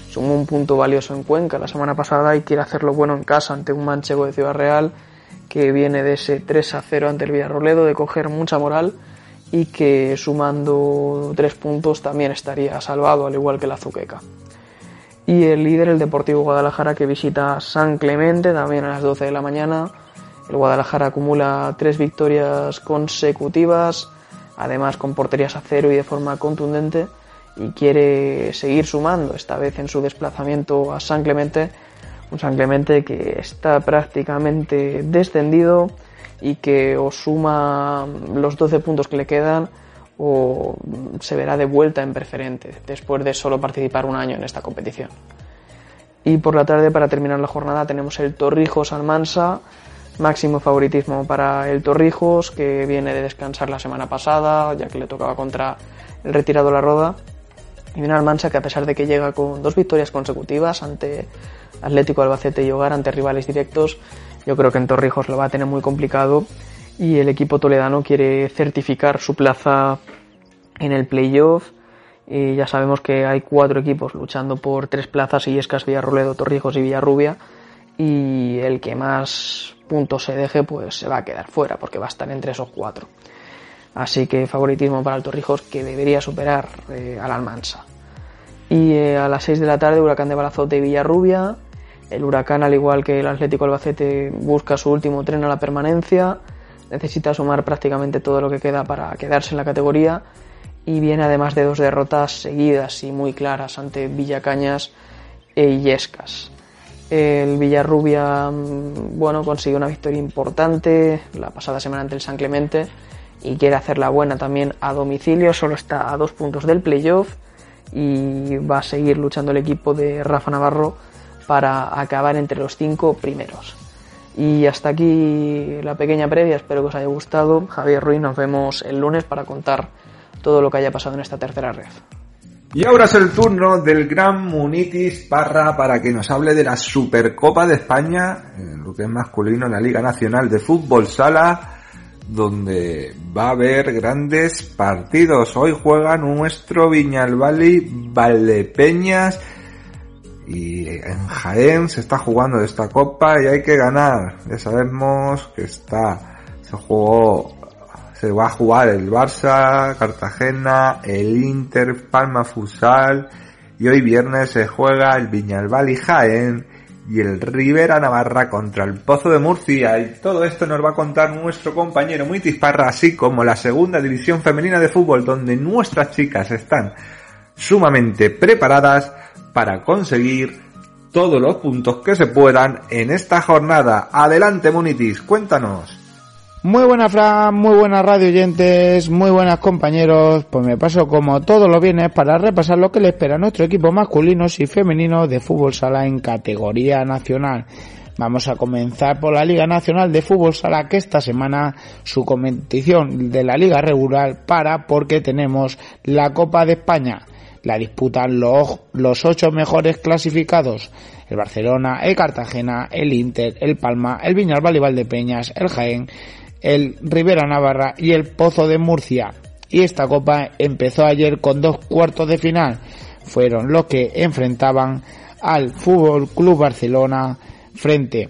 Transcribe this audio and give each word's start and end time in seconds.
sumó 0.10 0.36
un 0.36 0.46
punto 0.46 0.78
valioso 0.78 1.16
en 1.16 1.24
Cuenca 1.24 1.58
la 1.58 1.68
semana 1.68 1.96
pasada 1.96 2.36
y 2.36 2.42
quiere 2.42 2.62
hacerlo 2.62 2.94
bueno 2.94 3.16
en 3.16 3.24
casa 3.24 3.54
ante 3.54 3.74
un 3.74 3.86
Manchego 3.86 4.26
de 4.26 4.34
Ciudad 4.34 4.54
Real 4.54 4.92
que 5.50 5.72
viene 5.72 6.04
de 6.04 6.14
ese 6.14 6.40
3 6.40 6.76
a 6.76 6.82
0 6.82 7.10
ante 7.10 7.26
el 7.26 7.32
Villarroledo, 7.32 7.86
de 7.86 7.94
coger 7.94 8.30
mucha 8.30 8.58
moral 8.58 8.94
y 9.52 9.66
que 9.66 10.18
sumando 10.18 11.32
tres 11.36 11.54
puntos 11.54 12.02
también 12.02 12.32
estaría 12.32 12.82
salvado, 12.82 13.28
al 13.28 13.34
igual 13.36 13.60
que 13.60 13.68
la 13.68 13.76
Azuqueca. 13.76 14.20
Y 15.26 15.44
el 15.46 15.64
líder, 15.64 15.88
el 15.88 16.00
Deportivo 16.00 16.42
Guadalajara, 16.42 16.96
que 16.96 17.06
visita 17.06 17.62
San 17.62 17.98
Clemente 17.98 18.52
también 18.52 18.84
a 18.84 18.90
las 18.90 19.02
12 19.02 19.26
de 19.26 19.32
la 19.32 19.42
mañana. 19.42 19.90
El 20.50 20.58
Guadalajara 20.58 21.08
acumula 21.08 21.74
tres 21.78 21.98
victorias 21.98 22.82
consecutivas, 22.82 24.10
además 24.58 24.98
con 24.98 25.14
porterías 25.14 25.56
a 25.56 25.62
cero 25.62 25.92
y 25.92 25.96
de 25.96 26.04
forma 26.04 26.36
contundente, 26.36 27.08
y 27.56 27.70
quiere 27.70 28.52
seguir 28.54 28.86
sumando, 28.86 29.36
esta 29.36 29.58
vez 29.58 29.80
en 29.80 29.88
su 29.88 30.02
desplazamiento 30.02 30.92
a 30.92 31.00
San 31.00 31.24
Clemente, 31.24 31.70
un 32.32 32.40
San 32.40 32.56
Clemente 32.56 33.06
que 33.06 33.38
está 33.40 33.80
prácticamente 33.80 35.04
descendido 35.04 35.92
y 36.42 36.56
que 36.56 36.98
o 36.98 37.12
suma 37.12 38.06
los 38.34 38.58
12 38.58 38.80
puntos 38.80 39.08
que 39.08 39.18
le 39.18 39.26
quedan 39.26 39.70
o 40.26 40.78
se 41.20 41.36
verá 41.36 41.58
de 41.58 41.66
vuelta 41.66 42.02
en 42.02 42.14
preferente 42.14 42.74
después 42.88 43.26
de 43.26 43.34
solo 43.34 43.60
participar 43.60 44.06
un 44.06 44.16
año 44.16 44.38
en 44.38 44.44
esta 44.46 44.62
competición. 44.62 45.10
Y 46.24 46.38
por 46.38 46.56
la 46.56 46.64
tarde, 46.64 46.92
para 46.92 47.10
terminar 47.10 47.42
la 47.42 47.48
jornada, 47.48 47.86
tenemos 47.86 48.18
el 48.22 48.34
Torrijos 48.34 48.94
Almansa, 48.94 49.60
máximo 50.20 50.62
favoritismo 50.62 51.28
para 51.28 51.70
el 51.70 51.84
Torrijos, 51.84 52.52
que 52.52 52.86
viene 52.86 53.14
de 53.14 53.22
descansar 53.22 53.70
la 53.70 53.80
semana 53.80 54.08
pasada, 54.08 54.74
ya 54.76 54.88
que 54.88 54.98
le 54.98 55.08
tocaba 55.08 55.36
contra 55.36 55.76
el 56.24 56.34
retirado 56.34 56.72
La 56.72 56.80
Roda. 56.80 57.16
Y 57.94 58.00
viene 58.00 58.14
Almansa 58.14 58.50
que 58.50 58.56
a 58.56 58.62
pesar 58.62 58.86
de 58.86 58.96
que 58.96 59.06
llega 59.06 59.34
con 59.34 59.62
dos 59.62 59.76
victorias 59.76 60.10
consecutivas 60.10 60.84
ante 60.84 61.28
Atlético 61.82 62.22
Albacete 62.22 62.64
y 62.64 62.72
Hogar, 62.72 62.94
ante 62.94 63.12
rivales 63.12 63.46
directos, 63.46 63.98
yo 64.46 64.56
creo 64.56 64.72
que 64.72 64.78
en 64.78 64.88
Torrijos 64.88 65.28
lo 65.28 65.36
va 65.36 65.46
a 65.46 65.50
tener 65.50 65.68
muy 65.68 65.82
complicado 65.82 66.46
y 67.00 67.18
el 67.20 67.30
equipo 67.30 67.60
toledano 67.60 68.04
quiere 68.04 68.50
certificar 68.50 69.20
su 69.20 69.36
plaza 69.36 70.00
en 70.80 70.92
el 70.92 71.08
playoff. 71.08 71.72
Y 72.28 72.56
ya 72.56 72.68
sabemos 72.68 73.02
que 73.02 73.26
hay 73.26 73.42
cuatro 73.42 73.82
equipos 73.82 74.14
luchando 74.14 74.56
por 74.56 74.88
tres 74.88 75.08
plazas, 75.08 75.48
Illescas, 75.48 75.86
Villarroledo, 75.86 76.36
Torrijos 76.36 76.76
y 76.78 76.82
Villarrubia. 76.82 77.38
Y 77.98 78.60
el 78.60 78.80
que 78.80 78.96
más 78.96 79.76
puntos 79.88 80.24
se 80.24 80.36
deje, 80.36 80.64
pues 80.64 80.96
se 80.96 81.08
va 81.08 81.18
a 81.18 81.26
quedar 81.26 81.48
fuera, 81.48 81.78
porque 81.78 82.00
va 82.00 82.06
a 82.06 82.10
estar 82.10 82.30
entre 82.32 82.52
esos 82.52 82.70
cuatro. 82.70 83.08
Así 83.96 84.26
que 84.26 84.48
favoritismo 84.48 85.04
para 85.04 85.18
el 85.18 85.24
Torrijos, 85.24 85.62
que 85.62 85.84
debería 85.84 86.22
superar 86.22 86.70
eh, 86.90 87.20
al 87.22 87.32
Almansa. 87.32 87.86
Y 88.70 88.94
eh, 88.94 89.18
a 89.18 89.28
las 89.28 89.44
6 89.44 89.60
de 89.60 89.68
la 89.68 89.78
tarde, 89.78 90.02
Huracán 90.02 90.30
de 90.30 90.36
Balazote 90.36 90.78
y 90.78 90.82
Villarrubia. 90.82 91.58
El 92.10 92.24
Huracán, 92.24 92.64
al 92.64 92.74
igual 92.74 93.04
que 93.04 93.20
el 93.20 93.28
Atlético 93.28 93.66
Albacete, 93.66 94.32
busca 94.32 94.78
su 94.78 94.92
último 94.92 95.24
tren 95.24 95.44
a 95.44 95.48
la 95.48 95.60
permanencia. 95.60 96.40
Necesita 96.94 97.34
sumar 97.34 97.66
prácticamente 97.66 98.20
todo 98.20 98.40
lo 98.40 98.52
que 98.52 98.60
queda 98.60 98.84
para 98.84 99.16
quedarse 99.16 99.56
en 99.56 99.58
la 99.58 99.66
categoría. 99.66 100.22
Y 100.86 101.00
viene 101.00 101.24
además 101.24 101.56
de 101.56 101.64
dos 101.64 101.80
derrotas 101.80 102.42
seguidas 102.42 103.04
y 103.04 103.12
muy 103.12 103.34
claras 103.34 103.80
ante 103.80 104.08
Villacañas 104.08 104.92
e 105.56 105.70
Illescas. 105.70 106.52
El 107.10 107.58
Villarrubia, 107.58 108.52
mm, 108.52 109.18
bueno, 109.18 109.44
consiguió 109.44 109.78
una 109.78 109.88
victoria 109.88 110.20
importante 110.20 111.24
la 111.34 111.50
pasada 111.50 111.80
semana 111.80 112.04
ante 112.04 112.14
el 112.14 112.22
San 112.22 112.38
Clemente 112.38 112.88
y 113.42 113.56
quiere 113.58 113.76
hacerla 113.76 114.10
buena 114.10 114.38
también 114.38 114.76
a 114.80 114.94
domicilio. 114.94 115.52
Solo 115.52 115.74
está 115.74 116.14
a 116.14 116.18
dos 116.18 116.32
puntos 116.32 116.68
del 116.68 116.82
playoff 116.82 117.34
y 117.92 118.58
va 118.58 118.80
a 118.80 118.84
seguir 118.84 119.18
luchando 119.18 119.50
el 119.50 119.58
equipo 119.58 119.96
de 119.96 120.24
Rafa 120.24 120.52
Navarro 120.52 120.96
para 121.48 122.00
acabar 122.00 122.36
entre 122.36 122.60
los 122.60 122.78
cinco 122.78 123.16
primeros. 123.16 123.83
Y 124.36 124.66
hasta 124.66 124.90
aquí 124.90 125.80
la 125.84 125.96
pequeña 125.96 126.28
previa, 126.28 126.56
espero 126.56 126.82
que 126.82 126.88
os 126.88 126.96
haya 126.96 127.08
gustado. 127.08 127.68
Javier 127.68 128.04
Ruiz, 128.04 128.20
nos 128.20 128.36
vemos 128.36 128.84
el 128.84 129.00
lunes 129.00 129.24
para 129.24 129.44
contar 129.44 129.90
todo 130.42 130.62
lo 130.62 130.72
que 130.72 130.78
haya 130.78 130.92
pasado 130.92 131.16
en 131.16 131.22
esta 131.22 131.38
tercera 131.38 131.72
red. 131.72 131.86
Y 132.76 132.86
ahora 132.86 133.06
es 133.06 133.14
el 133.14 133.30
turno 133.30 133.82
del 133.84 134.08
gran 134.08 134.48
Munitis 134.48 135.28
Parra 135.30 135.78
para 135.78 136.02
que 136.02 136.12
nos 136.12 136.32
hable 136.32 136.56
de 136.56 136.64
la 136.64 136.76
Supercopa 136.76 137.68
de 137.68 137.76
España, 137.76 138.54
lo 138.84 138.96
que 138.96 139.04
es 139.04 139.10
masculino 139.10 139.68
en 139.68 139.74
la 139.74 139.80
Liga 139.80 140.02
Nacional 140.02 140.50
de 140.50 140.58
Fútbol 140.58 141.06
Sala, 141.06 141.82
donde 142.28 143.14
va 143.38 143.50
a 143.50 143.52
haber 143.52 143.94
grandes 143.94 144.64
partidos. 144.64 145.56
Hoy 145.56 145.78
juega 145.84 146.18
nuestro 146.18 146.90
Viñalbali 146.90 148.10
Valdepeñas 148.12 149.40
y 150.48 150.90
en 150.90 151.28
Jaén 151.28 151.90
se 151.90 152.02
está 152.02 152.18
jugando 152.18 152.62
esta 152.62 152.90
copa 152.90 153.42
y 153.42 153.48
hay 153.48 153.64
que 153.64 153.78
ganar. 153.78 154.38
Ya 154.50 154.58
sabemos 154.58 155.52
que 155.56 155.64
está, 155.64 156.42
se 156.62 156.76
jugó, 156.76 157.56
se 158.14 158.32
va 158.32 158.48
a 158.48 158.50
jugar 158.50 158.90
el 158.90 159.10
Barça, 159.10 159.96
Cartagena, 159.98 161.00
el 161.04 161.44
Inter, 161.44 162.10
Palma 162.10 162.44
Futsal 162.44 163.30
y 163.80 163.88
hoy 163.88 164.02
viernes 164.02 164.52
se 164.52 164.68
juega 164.68 165.16
el 165.16 165.28
Viñalbal 165.28 165.90
y 165.90 165.96
Jaén 165.96 166.68
y 167.10 167.20
el 167.20 167.42
Rivera 167.42 168.00
Navarra 168.00 168.50
contra 168.50 168.86
el 168.86 168.94
Pozo 168.94 169.30
de 169.30 169.40
Murcia 169.40 170.00
y 170.00 170.20
todo 170.22 170.44
esto 170.46 170.66
nos 170.66 170.82
va 170.84 170.92
a 170.92 170.96
contar 170.96 171.36
nuestro 171.36 171.76
compañero 171.76 172.26
Muitis 172.26 172.58
Parra 172.58 172.88
así 172.88 173.16
como 173.16 173.44
la 173.44 173.58
segunda 173.58 174.00
división 174.00 174.42
femenina 174.42 174.80
de 174.80 174.88
fútbol 174.88 175.26
donde 175.26 175.56
nuestras 175.58 176.12
chicas 176.12 176.50
están 176.52 176.94
sumamente 177.56 178.30
preparadas 178.30 179.12
para 179.54 179.84
conseguir 179.84 180.60
todos 181.12 181.40
los 181.40 181.58
puntos 181.58 181.98
que 181.98 182.16
se 182.16 182.26
puedan 182.28 182.82
en 182.90 183.12
esta 183.12 183.42
jornada. 183.42 184.10
Adelante 184.12 184.72
Munitis, 184.72 185.22
cuéntanos. 185.22 186.00
Muy 186.64 186.86
buenas 186.86 187.12
Fran, 187.12 187.54
muy 187.54 187.76
buenas 187.76 188.06
radio 188.06 188.30
oyentes, 188.30 189.10
muy 189.10 189.30
buenas 189.30 189.60
compañeros. 189.60 190.46
Pues 190.46 190.66
me 190.66 190.78
paso 190.78 191.08
como 191.08 191.42
todos 191.42 191.70
los 191.70 191.82
viernes 191.82 192.10
para 192.14 192.38
repasar 192.38 192.78
lo 192.78 192.92
que 192.92 193.02
le 193.02 193.10
espera 193.10 193.36
a 193.36 193.38
nuestro 193.38 193.66
equipo 193.66 193.92
masculinos 193.92 194.60
y 194.60 194.66
femeninos 194.66 195.30
de 195.30 195.40
fútbol 195.40 195.74
sala 195.74 196.06
en 196.08 196.20
categoría 196.20 197.04
nacional. 197.04 197.66
Vamos 198.18 198.48
a 198.48 198.56
comenzar 198.56 199.20
por 199.20 199.34
la 199.34 199.44
Liga 199.44 199.66
Nacional 199.66 200.12
de 200.12 200.22
Fútbol 200.22 200.54
Sala 200.54 200.88
que 200.88 200.98
esta 200.98 201.20
semana 201.20 201.76
su 202.04 202.24
competición 202.24 203.32
de 203.32 203.44
la 203.44 203.58
Liga 203.58 203.82
Regular 203.82 204.46
para 204.46 204.86
porque 204.86 205.20
tenemos 205.20 205.80
la 206.04 206.32
Copa 206.32 206.64
de 206.64 206.74
España. 206.74 207.26
La 207.64 207.78
disputan 207.78 208.40
los, 208.40 208.80
los 208.94 209.26
ocho 209.26 209.52
mejores 209.52 209.98
clasificados. 209.98 210.92
El 211.30 211.38
Barcelona, 211.38 212.00
el 212.04 212.16
Cartagena, 212.16 212.90
el 212.92 213.14
Inter, 213.14 213.58
el 213.60 213.78
Palma, 213.78 214.20
el 214.22 214.36
Viñalbal 214.36 214.76
y 214.76 214.80
Valdepeñas, 214.80 215.54
el 215.56 215.70
Jaén, 215.70 216.08
el 216.62 216.98
Rivera 217.02 217.48
Navarra 217.48 217.94
y 217.98 218.12
el 218.12 218.28
Pozo 218.28 218.68
de 218.68 218.78
Murcia. 218.78 219.34
Y 219.70 219.82
esta 219.82 220.08
copa 220.08 220.52
empezó 220.60 221.06
ayer 221.06 221.40
con 221.40 221.62
dos 221.62 221.80
cuartos 221.88 222.28
de 222.28 222.38
final. 222.38 222.80
Fueron 223.24 223.72
los 223.72 223.86
que 223.86 224.12
enfrentaban 224.16 225.02
al 225.42 225.72
Fútbol 225.72 226.30
Club 226.30 226.60
Barcelona 226.60 227.38
frente 227.74 228.30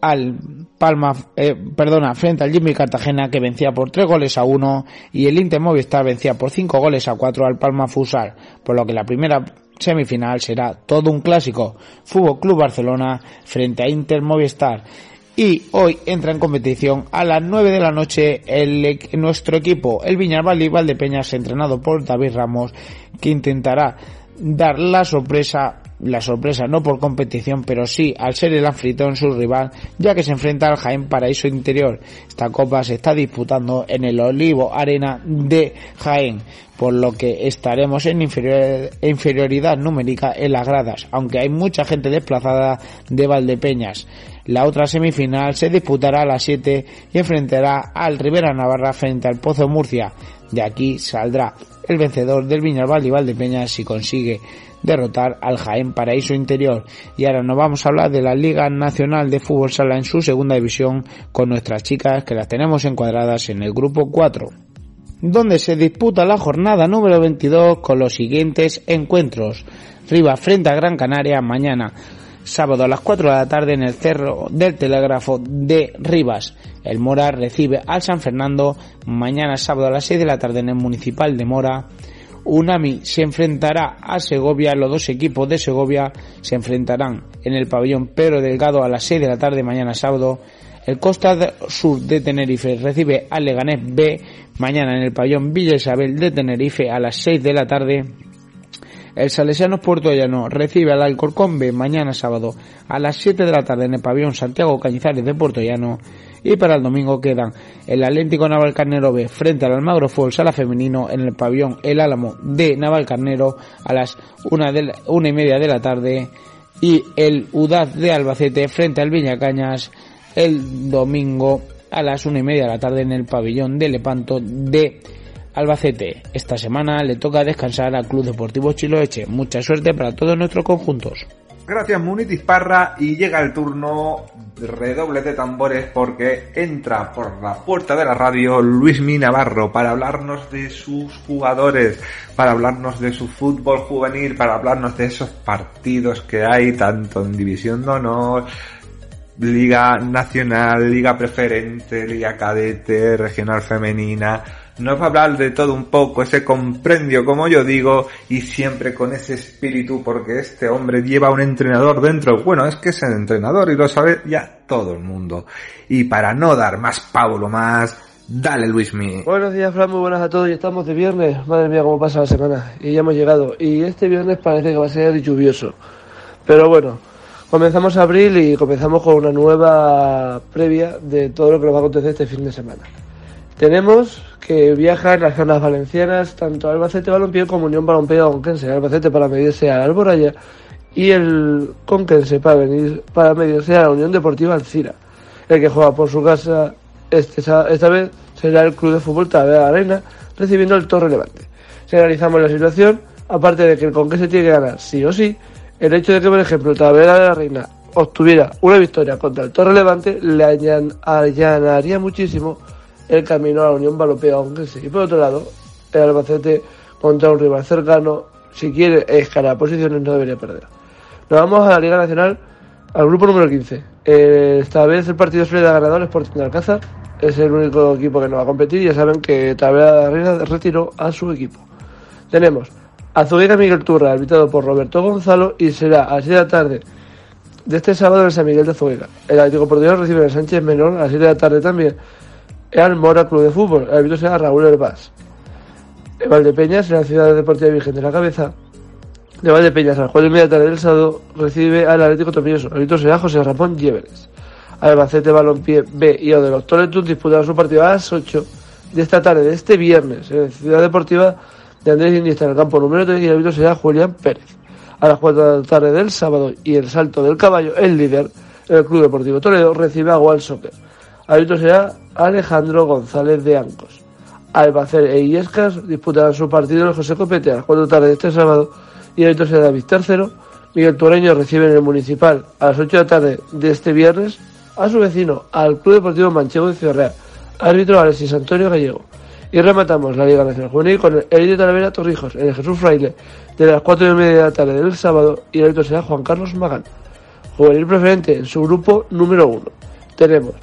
al 0.00 0.59
Palma, 0.80 1.12
eh, 1.36 1.54
perdona, 1.76 2.14
frente 2.14 2.42
al 2.42 2.52
Jimmy 2.52 2.72
Cartagena 2.72 3.28
que 3.28 3.38
vencía 3.38 3.70
por 3.70 3.90
tres 3.90 4.06
goles 4.06 4.38
a 4.38 4.44
uno 4.44 4.86
y 5.12 5.26
el 5.26 5.38
Inter 5.38 5.60
Movistar 5.60 6.06
vencía 6.06 6.38
por 6.38 6.48
cinco 6.48 6.78
goles 6.78 7.06
a 7.06 7.16
cuatro 7.16 7.44
al 7.44 7.58
Palma 7.58 7.86
Fusal, 7.86 8.32
por 8.64 8.74
lo 8.74 8.86
que 8.86 8.94
la 8.94 9.04
primera 9.04 9.44
semifinal 9.78 10.40
será 10.40 10.72
todo 10.72 11.10
un 11.10 11.20
clásico. 11.20 11.76
Fútbol 12.04 12.40
Club 12.40 12.60
Barcelona 12.60 13.20
frente 13.44 13.82
a 13.82 13.90
Inter 13.90 14.22
Movistar. 14.22 14.84
Y 15.36 15.64
hoy 15.72 15.98
entra 16.06 16.32
en 16.32 16.38
competición 16.38 17.04
a 17.12 17.24
las 17.24 17.42
9 17.42 17.70
de 17.70 17.80
la 17.80 17.92
noche 17.92 18.40
el, 18.46 18.98
nuestro 19.18 19.58
equipo, 19.58 20.02
el 20.02 20.16
Viñalbal 20.16 20.62
y 20.62 20.68
Valdepeñas, 20.68 21.34
entrenado 21.34 21.78
por 21.78 22.06
David 22.06 22.36
Ramos, 22.36 22.72
que 23.20 23.28
intentará 23.28 23.98
dar 24.38 24.78
la 24.78 25.04
sorpresa, 25.04 25.79
la 26.02 26.20
sorpresa 26.20 26.66
no 26.66 26.82
por 26.82 26.98
competición, 26.98 27.64
pero 27.64 27.86
sí 27.86 28.14
al 28.18 28.34
ser 28.34 28.52
el 28.54 28.66
anfitrión 28.66 29.16
su 29.16 29.30
rival, 29.30 29.70
ya 29.98 30.14
que 30.14 30.22
se 30.22 30.32
enfrenta 30.32 30.68
al 30.68 30.76
Jaén 30.76 31.08
Paraíso 31.08 31.48
Interior. 31.48 32.00
Esta 32.28 32.50
copa 32.50 32.82
se 32.84 32.94
está 32.94 33.14
disputando 33.14 33.84
en 33.88 34.04
el 34.04 34.18
Olivo 34.20 34.72
Arena 34.74 35.20
de 35.24 35.74
Jaén, 35.98 36.40
por 36.76 36.94
lo 36.94 37.12
que 37.12 37.46
estaremos 37.46 38.06
en 38.06 38.22
inferior- 38.22 38.90
inferioridad 39.02 39.76
numérica 39.76 40.32
en 40.34 40.52
las 40.52 40.66
gradas, 40.66 41.06
aunque 41.10 41.38
hay 41.38 41.48
mucha 41.48 41.84
gente 41.84 42.08
desplazada 42.08 42.78
de 43.08 43.26
Valdepeñas. 43.26 44.06
La 44.46 44.64
otra 44.64 44.86
semifinal 44.86 45.54
se 45.54 45.68
disputará 45.68 46.22
a 46.22 46.26
las 46.26 46.42
7 46.42 46.84
y 47.12 47.18
enfrentará 47.18 47.92
al 47.94 48.18
Rivera 48.18 48.54
Navarra 48.54 48.92
frente 48.94 49.28
al 49.28 49.38
Pozo 49.38 49.68
Murcia. 49.68 50.12
De 50.50 50.62
aquí 50.62 50.98
saldrá 50.98 51.54
el 51.86 51.98
vencedor 51.98 52.46
del 52.46 52.60
Viñalbal 52.60 53.06
y 53.06 53.10
Valdepeñas 53.10 53.70
si 53.70 53.84
consigue 53.84 54.40
derrotar 54.82 55.38
al 55.40 55.56
Jaén 55.56 55.92
Paraíso 55.92 56.34
Interior. 56.34 56.84
Y 57.16 57.26
ahora 57.26 57.42
nos 57.42 57.56
vamos 57.56 57.84
a 57.84 57.88
hablar 57.88 58.10
de 58.10 58.22
la 58.22 58.34
Liga 58.34 58.68
Nacional 58.70 59.30
de 59.30 59.40
Fútbol 59.40 59.70
Sala 59.70 59.96
en 59.96 60.04
su 60.04 60.22
segunda 60.22 60.54
división 60.54 61.04
con 61.32 61.48
nuestras 61.48 61.82
chicas 61.82 62.24
que 62.24 62.34
las 62.34 62.48
tenemos 62.48 62.84
encuadradas 62.84 63.48
en 63.50 63.62
el 63.62 63.72
grupo 63.72 64.10
4 64.10 64.48
donde 65.22 65.58
se 65.58 65.76
disputa 65.76 66.24
la 66.24 66.38
jornada 66.38 66.86
número 66.86 67.20
22 67.20 67.80
con 67.80 67.98
los 67.98 68.14
siguientes 68.14 68.82
encuentros. 68.86 69.64
Rivas 70.08 70.40
frente 70.40 70.70
a 70.70 70.74
Gran 70.74 70.96
Canaria 70.96 71.40
mañana, 71.42 71.92
sábado 72.42 72.84
a 72.84 72.88
las 72.88 73.00
4 73.00 73.28
de 73.28 73.36
la 73.36 73.48
tarde 73.48 73.74
en 73.74 73.82
el 73.82 73.92
Cerro 73.92 74.48
del 74.50 74.76
Telégrafo 74.76 75.38
de 75.38 75.92
Rivas. 75.98 76.56
El 76.84 76.98
Mora 76.98 77.30
recibe 77.30 77.80
al 77.86 78.02
San 78.02 78.20
Fernando 78.20 78.76
mañana 79.06 79.56
sábado 79.56 79.88
a 79.88 79.90
las 79.90 80.04
6 80.04 80.20
de 80.20 80.26
la 80.26 80.38
tarde 80.38 80.60
en 80.60 80.70
el 80.70 80.74
Municipal 80.74 81.36
de 81.36 81.44
Mora. 81.44 81.88
Unami 82.50 83.00
se 83.04 83.22
enfrentará 83.22 83.98
a 84.02 84.18
Segovia, 84.18 84.74
los 84.74 84.90
dos 84.90 85.08
equipos 85.08 85.48
de 85.48 85.56
Segovia 85.56 86.12
se 86.40 86.56
enfrentarán 86.56 87.22
en 87.44 87.52
el 87.54 87.68
pabellón 87.68 88.08
Pedro 88.08 88.40
Delgado 88.40 88.82
a 88.82 88.88
las 88.88 89.04
6 89.04 89.20
de 89.20 89.28
la 89.28 89.38
tarde 89.38 89.62
mañana 89.62 89.94
sábado. 89.94 90.40
El 90.84 90.98
Costa 90.98 91.54
Sur 91.68 92.00
de 92.00 92.20
Tenerife 92.20 92.74
recibe 92.74 93.28
al 93.30 93.44
Leganés 93.44 93.78
B 93.94 94.20
mañana 94.58 94.96
en 94.96 95.04
el 95.04 95.12
pabellón 95.12 95.52
Villa 95.52 95.76
Isabel 95.76 96.16
de 96.16 96.32
Tenerife 96.32 96.90
a 96.90 96.98
las 96.98 97.14
6 97.22 97.40
de 97.40 97.52
la 97.52 97.66
tarde. 97.68 98.04
El 99.14 99.30
Salesianos 99.30 99.78
Puerto 99.78 100.12
Llano 100.12 100.48
recibe 100.48 100.92
al 100.92 101.02
Alcorcón 101.02 101.56
B 101.56 101.70
mañana 101.70 102.12
sábado 102.12 102.56
a 102.88 102.98
las 102.98 103.14
7 103.14 103.44
de 103.44 103.52
la 103.52 103.62
tarde 103.62 103.84
en 103.84 103.94
el 103.94 104.02
pabellón 104.02 104.34
Santiago 104.34 104.80
Cañizares 104.80 105.24
de 105.24 105.34
Puerto 105.36 105.60
Llano. 105.60 106.00
Y 106.42 106.56
para 106.56 106.76
el 106.76 106.82
domingo 106.82 107.20
quedan 107.20 107.52
el 107.86 108.02
Atlético 108.02 108.48
Navalcarnero 108.48 109.12
B 109.12 109.28
frente 109.28 109.66
al 109.66 109.72
Almagro 109.72 110.08
Fútbol 110.08 110.32
Sala 110.32 110.52
Femenino 110.52 111.10
en 111.10 111.20
el 111.20 111.34
pabellón 111.34 111.78
El 111.82 112.00
Álamo 112.00 112.36
de 112.42 112.76
Navalcarnero 112.76 113.56
a 113.84 113.92
las 113.92 114.16
1 114.50 114.72
de 114.72 114.92
una 115.06 115.28
y 115.28 115.32
media 115.32 115.58
de 115.58 115.68
la 115.68 115.80
tarde. 115.80 116.28
Y 116.80 117.02
el 117.16 117.48
UDAZ 117.52 117.94
de 117.94 118.12
Albacete 118.12 118.68
frente 118.68 119.02
al 119.02 119.10
Viñacañas 119.10 119.90
el 120.34 120.90
domingo 120.90 121.60
a 121.90 122.02
las 122.02 122.24
una 122.24 122.38
y 122.38 122.42
media 122.42 122.62
de 122.62 122.68
la 122.68 122.78
tarde 122.78 123.02
en 123.02 123.12
el 123.12 123.26
pabellón 123.26 123.78
de 123.78 123.88
Lepanto 123.88 124.38
de 124.40 125.00
Albacete. 125.54 126.22
Esta 126.32 126.56
semana 126.56 127.02
le 127.02 127.16
toca 127.16 127.44
descansar 127.44 127.94
al 127.94 128.06
Club 128.06 128.24
Deportivo 128.24 128.72
Chiloeche. 128.72 129.26
Mucha 129.26 129.60
suerte 129.60 129.92
para 129.92 130.14
todos 130.14 130.38
nuestros 130.38 130.64
conjuntos. 130.64 131.26
Gracias 131.70 132.00
Muniz 132.00 132.42
Parra 132.42 132.96
y 132.98 133.14
llega 133.14 133.40
el 133.40 133.52
turno 133.52 134.26
redoble 134.56 135.22
de 135.22 135.34
tambores 135.34 135.84
porque 135.94 136.50
entra 136.52 137.12
por 137.12 137.40
la 137.40 137.54
puerta 137.54 137.94
de 137.94 138.04
la 138.04 138.12
radio 138.12 138.60
Luis 138.60 139.00
Mi 139.00 139.18
Navarro 139.18 139.70
para 139.70 139.92
hablarnos 139.92 140.50
de 140.50 140.68
sus 140.68 141.16
jugadores, 141.28 142.00
para 142.34 142.50
hablarnos 142.50 142.98
de 142.98 143.12
su 143.12 143.28
fútbol 143.28 143.78
juvenil, 143.82 144.34
para 144.34 144.56
hablarnos 144.56 144.96
de 144.96 145.04
esos 145.04 145.28
partidos 145.28 146.22
que 146.22 146.44
hay 146.44 146.72
tanto 146.72 147.24
en 147.24 147.36
División 147.36 147.82
de 147.82 147.90
Honor, 147.90 148.46
Liga 149.40 149.96
Nacional, 149.98 150.90
Liga 150.90 151.16
Preferente, 151.16 152.06
Liga 152.06 152.36
Cadete, 152.36 153.16
Regional 153.16 153.62
Femenina. 153.62 154.42
Nos 154.78 155.00
va 155.00 155.04
a 155.04 155.08
hablar 155.08 155.36
de 155.38 155.50
todo 155.50 155.72
un 155.72 155.86
poco, 155.86 156.22
ese 156.22 156.44
comprendio, 156.44 157.24
como 157.24 157.48
yo 157.48 157.64
digo, 157.64 158.08
y 158.28 158.42
siempre 158.42 158.92
con 158.94 159.12
ese 159.14 159.34
espíritu, 159.34 160.02
porque 160.02 160.40
este 160.40 160.68
hombre 160.68 161.02
lleva 161.02 161.30
un 161.30 161.40
entrenador 161.40 162.02
dentro. 162.02 162.42
Bueno, 162.42 162.66
es 162.66 162.76
que 162.76 162.90
es 162.90 163.02
el 163.02 163.12
entrenador 163.12 163.70
y 163.70 163.76
lo 163.76 163.88
sabe 163.88 164.20
ya 164.26 164.58
todo 164.66 164.92
el 164.92 165.00
mundo. 165.00 165.46
Y 165.88 166.04
para 166.04 166.34
no 166.34 166.54
dar 166.54 166.78
más 166.78 167.00
Pablo 167.00 167.48
más, 167.48 167.98
dale 168.28 168.66
Luismi. 168.66 169.22
Buenos 169.22 169.54
días, 169.54 169.72
Fran, 169.72 169.90
muy 169.90 170.00
buenas 170.00 170.20
a 170.20 170.28
todos. 170.28 170.50
Y 170.50 170.52
estamos 170.52 170.86
de 170.86 170.92
viernes. 170.92 171.46
Madre 171.46 171.68
mía, 171.68 171.82
cómo 171.82 171.98
pasa 171.98 172.20
la 172.20 172.26
semana. 172.26 172.72
Y 172.80 172.92
ya 172.92 173.00
hemos 173.00 173.14
llegado. 173.14 173.54
Y 173.58 173.82
este 173.82 174.06
viernes 174.06 174.38
parece 174.38 174.70
que 174.70 174.76
va 174.76 174.86
a 174.86 174.90
ser 174.90 175.20
lluvioso. 175.20 175.74
Pero 176.46 176.68
bueno, 176.68 176.98
comenzamos 177.50 177.96
abril 177.96 178.36
y 178.36 178.56
comenzamos 178.56 179.02
con 179.02 179.16
una 179.16 179.32
nueva 179.32 180.40
previa 180.52 180.98
de 181.02 181.30
todo 181.30 181.52
lo 181.52 181.60
que 181.60 181.66
nos 181.66 181.74
va 181.74 181.78
a 181.78 181.80
acontecer 181.80 182.10
este 182.10 182.26
fin 182.26 182.44
de 182.44 182.52
semana. 182.52 182.82
Tenemos 183.58 184.22
que 184.40 184.74
viajar 184.74 185.20
las 185.20 185.36
zonas 185.36 185.60
valencianas, 185.60 186.36
tanto 186.36 186.70
Albacete 186.70 187.10
Balompié 187.10 187.46
como 187.46 187.66
Unión 187.66 187.84
Balompié 187.84 188.20
Conquense. 188.20 188.70
Albacete 188.70 189.10
para 189.10 189.28
medirse 189.28 189.70
a 189.70 189.84
Alboraya 189.84 190.32
y 190.94 191.10
el 191.10 191.70
Conquense 191.84 192.40
para, 192.40 192.56
venir, 192.56 193.02
para 193.12 193.34
medirse 193.34 193.76
a 193.76 193.82
la 193.82 193.90
Unión 193.90 194.12
Deportiva 194.12 194.54
Alcira. 194.54 194.94
El 195.48 195.60
que 195.60 195.68
juega 195.68 195.94
por 195.94 196.08
su 196.08 196.22
casa 196.22 196.72
este, 197.10 197.40
esta 197.40 197.88
vez 197.88 198.10
será 198.40 198.62
el 198.62 198.74
Club 198.74 198.94
de 198.94 199.00
Fútbol 199.00 199.28
Talavera 199.28 199.68
Arena, 199.68 200.02
recibiendo 200.38 200.76
el 200.76 200.86
Torre 200.86 201.10
Levante. 201.10 201.42
Si 201.86 201.96
analizamos 201.96 202.40
la 202.40 202.48
situación, 202.48 203.00
aparte 203.28 203.64
de 203.64 203.76
que 203.76 203.86
el 203.86 203.92
Conquense 203.92 204.28
tiene 204.28 204.46
que 204.46 204.52
ganar 204.52 204.80
sí 204.80 205.04
o 205.04 205.12
sí, 205.12 205.36
el 205.80 205.92
hecho 205.94 206.12
de 206.12 206.20
que, 206.20 206.28
por 206.28 206.38
ejemplo, 206.38 206.74
Talavera 206.74 207.14
de 207.14 207.20
la 207.28 207.34
Reina 207.34 207.68
obtuviera 207.94 208.50
una 208.60 208.78
victoria 208.78 209.18
contra 209.18 209.44
el 209.44 209.50
Torre 209.50 209.72
Levante 209.74 210.18
le 210.22 210.44
allan- 210.44 210.94
allanaría 211.02 211.98
muchísimo 211.98 212.58
el 213.08 213.24
camino 213.24 213.62
a 213.62 213.66
la 213.66 213.70
Unión 213.72 213.98
Balompié 213.98 214.30
Conquense. 214.32 214.78
Y 214.84 214.88
por 214.88 215.02
otro 215.02 215.18
lado, 215.18 215.42
el 215.92 216.00
Albacete 216.02 216.62
contra 217.00 217.30
un 217.32 217.38
rival 217.40 217.64
cercano, 217.64 218.26
si 218.52 218.70
quiere 218.72 219.04
escalar 219.08 219.58
posiciones, 219.58 220.00
no 220.02 220.12
debería 220.12 220.36
perder. 220.36 220.64
Nos 221.28 221.40
vamos 221.40 221.66
a 221.66 221.70
la 221.70 221.80
Liga 221.80 221.96
Nacional, 221.96 222.38
al 222.94 223.06
grupo 223.06 223.26
número 223.26 223.48
15. 223.48 223.82
Eh, 224.04 224.58
esta 224.62 224.86
vez 224.86 225.08
el 225.08 225.16
partido 225.16 225.44
suele 225.44 225.64
dar 225.64 225.80
ganador 225.80 226.02
Sporting 226.02 226.32
de 226.38 226.44
Alcázar. 226.44 226.80
Es 227.20 227.38
el 227.38 227.52
único 227.52 227.94
equipo 227.94 228.20
que 228.20 228.28
no 228.28 228.36
va 228.36 228.42
a 228.42 228.46
competir. 228.46 228.82
Ya 228.82 228.94
saben 228.94 229.20
que 229.20 229.54
Talavera 229.54 229.92
de 229.92 230.02
la 230.02 230.10
Reina 230.10 230.44
retiró 230.44 230.90
a 230.96 231.10
su 231.12 231.30
equipo. 231.32 231.58
Tenemos 232.30 232.68
a 233.14 233.24
Zubiega 233.24 233.56
Miguel 233.56 233.84
Turra, 233.84 234.12
arbitrado 234.12 234.48
por 234.48 234.64
Roberto 234.64 235.02
Gonzalo, 235.02 235.54
y 235.58 235.70
será 235.72 236.04
a 236.04 236.16
las 236.16 236.24
6 236.24 236.28
de 236.28 236.34
la 236.36 236.48
tarde 236.48 236.80
de 237.64 237.76
este 237.76 237.94
sábado 237.94 238.24
en 238.24 238.30
San 238.30 238.46
Miguel 238.46 238.66
de 238.66 238.74
Zubiega. 238.74 239.08
El 239.28 239.40
Atlético 239.40 239.68
Portugués 239.68 239.98
recibe 239.98 240.24
el 240.24 240.30
Sánchez 240.30 240.62
Menor 240.62 240.92
a 240.94 241.00
las 241.00 241.08
6 241.10 241.20
de 241.20 241.26
la 241.26 241.34
tarde 241.36 241.60
también. 241.60 241.96
El 242.70 242.96
Mora 242.96 243.28
Club 243.28 243.42
de 243.42 243.50
Fútbol. 243.50 243.88
El 243.90 243.98
árbitro 243.98 244.16
será 244.16 244.38
Raúl 244.38 244.66
Herbás. 244.66 245.12
El 246.18 246.28
Valdepeñas 246.28 246.90
en 246.90 246.96
la 246.96 247.04
Ciudad 247.04 247.34
Deportiva 247.34 247.70
Virgen 247.70 247.94
de 247.94 248.02
la 248.02 248.12
Cabeza. 248.12 248.52
De 249.42 249.50
Valdepeñas 249.50 249.98
a 249.98 250.02
las 250.02 250.10
4 250.10 250.28
y 250.28 250.30
media 250.30 250.44
de 250.44 250.50
tarde 250.50 250.64
del 250.66 250.78
sábado 250.78 251.22
recibe 251.36 251.86
al 251.86 252.02
Atlético 252.02 252.30
Topilloso. 252.30 252.68
El 252.68 252.74
árbitro 252.74 252.98
será 252.98 253.18
José 253.18 253.42
Ramón 253.42 253.76
Lléveres. 253.76 254.28
Albacete 254.80 255.30
Balompié 255.30 255.84
B 255.92 256.16
y 256.20 256.32
O 256.32 256.40
de 256.40 256.50
los 256.50 256.66
Toletus 256.66 257.04
disputarán 257.04 257.44
su 257.44 257.54
partido 257.54 257.84
a 257.84 257.90
las 257.90 258.12
8 258.12 258.46
de 258.92 259.02
esta 259.02 259.20
tarde, 259.20 259.44
de 259.44 259.54
este 259.54 259.76
viernes, 259.76 260.30
en 260.30 260.50
Ciudad 260.50 260.80
Deportiva 260.80 261.36
de 261.84 261.90
Andrés 261.90 262.18
Iniesta, 262.18 262.44
en 262.44 262.52
el 262.52 262.56
campo 262.56 262.80
número 262.80 263.06
3, 263.06 263.20
y 263.20 263.26
el 263.26 263.32
árbitro 263.32 263.52
será 263.52 263.74
Julián 263.74 264.14
Pérez. 264.14 264.44
A 265.00 265.08
las 265.08 265.18
4 265.18 265.52
de 265.52 265.58
la 265.62 265.66
tarde 265.66 265.92
del 265.92 266.10
sábado 266.10 266.52
y 266.62 266.74
el 266.74 266.90
salto 266.90 267.22
del 267.22 267.36
caballo, 267.36 267.74
el 267.76 267.96
líder, 267.96 268.30
el 268.68 268.84
Club 268.84 269.02
Deportivo 269.02 269.40
Toledo, 269.40 269.72
recibe 269.72 270.10
a 270.10 270.18
Wal 270.18 270.40
Soccer. 270.40 270.72
Árbitro 271.26 271.56
será 271.56 271.92
Alejandro 272.14 272.86
González 272.86 273.42
de 273.44 273.56
Ancos. 273.56 274.00
Albacete 274.52 275.12
e 275.12 275.20
Illescas 275.20 275.86
disputarán 275.86 276.34
su 276.34 276.48
partido 276.48 276.86
en 276.86 276.92
José 276.92 277.14
Copete 277.14 277.52
a 277.52 277.56
las 277.56 277.64
4 277.64 277.86
de 277.86 277.86
la 277.86 277.90
tarde 277.90 278.06
de 278.08 278.12
este 278.14 278.32
sábado 278.32 278.72
y 279.14 279.22
el 279.22 279.28
árbitro 279.28 279.46
será 279.46 279.60
David 279.60 279.84
Tercero. 279.84 280.30
Miguel 280.74 280.96
Tureño 280.96 281.34
recibe 281.34 281.66
en 281.66 281.72
el 281.72 281.82
Municipal 281.82 282.44
a 282.58 282.66
las 282.66 282.78
8 282.78 282.96
de 282.96 283.02
la 283.02 283.08
tarde 283.08 283.40
de 283.52 283.70
este 283.70 283.92
viernes 283.92 284.38
a 284.76 284.88
su 284.88 284.98
vecino, 284.98 285.44
al 285.52 285.78
Club 285.78 285.96
Deportivo 285.96 286.30
Manchego 286.30 286.68
de 286.68 286.74
Ciudad 286.74 286.94
Real. 286.94 287.12
Árbitro 287.58 288.00
Alexis 288.00 288.32
Antonio 288.32 288.70
Gallego. 288.70 289.02
Y 289.52 289.60
rematamos 289.60 290.16
la 290.16 290.26
Liga 290.26 290.44
Nacional 290.44 290.70
Juvenil 290.70 290.98
con 290.98 291.14
el 291.14 291.26
Elite 291.28 291.56
Talavera 291.56 291.92
Torrijos 291.92 292.36
en 292.36 292.48
el 292.48 292.54
Jesús 292.54 292.78
Fraile 292.78 293.14
de 293.58 293.66
las 293.66 293.82
4 293.82 294.08
y 294.08 294.14
media 294.14 294.36
de 294.36 294.42
la 294.42 294.52
tarde 294.52 294.80
del 294.80 294.96
sábado 294.96 295.42
y 295.50 295.58
el 295.58 295.64
árbitro 295.64 295.84
será 295.84 296.02
Juan 296.02 296.22
Carlos 296.22 296.54
Magán. 296.54 296.84
Juvenil 297.56 297.86
preferente 297.86 298.36
en 298.36 298.46
su 298.46 298.62
grupo 298.62 299.06
número 299.10 299.48
1. 299.48 299.62
Tenemos 300.14 300.54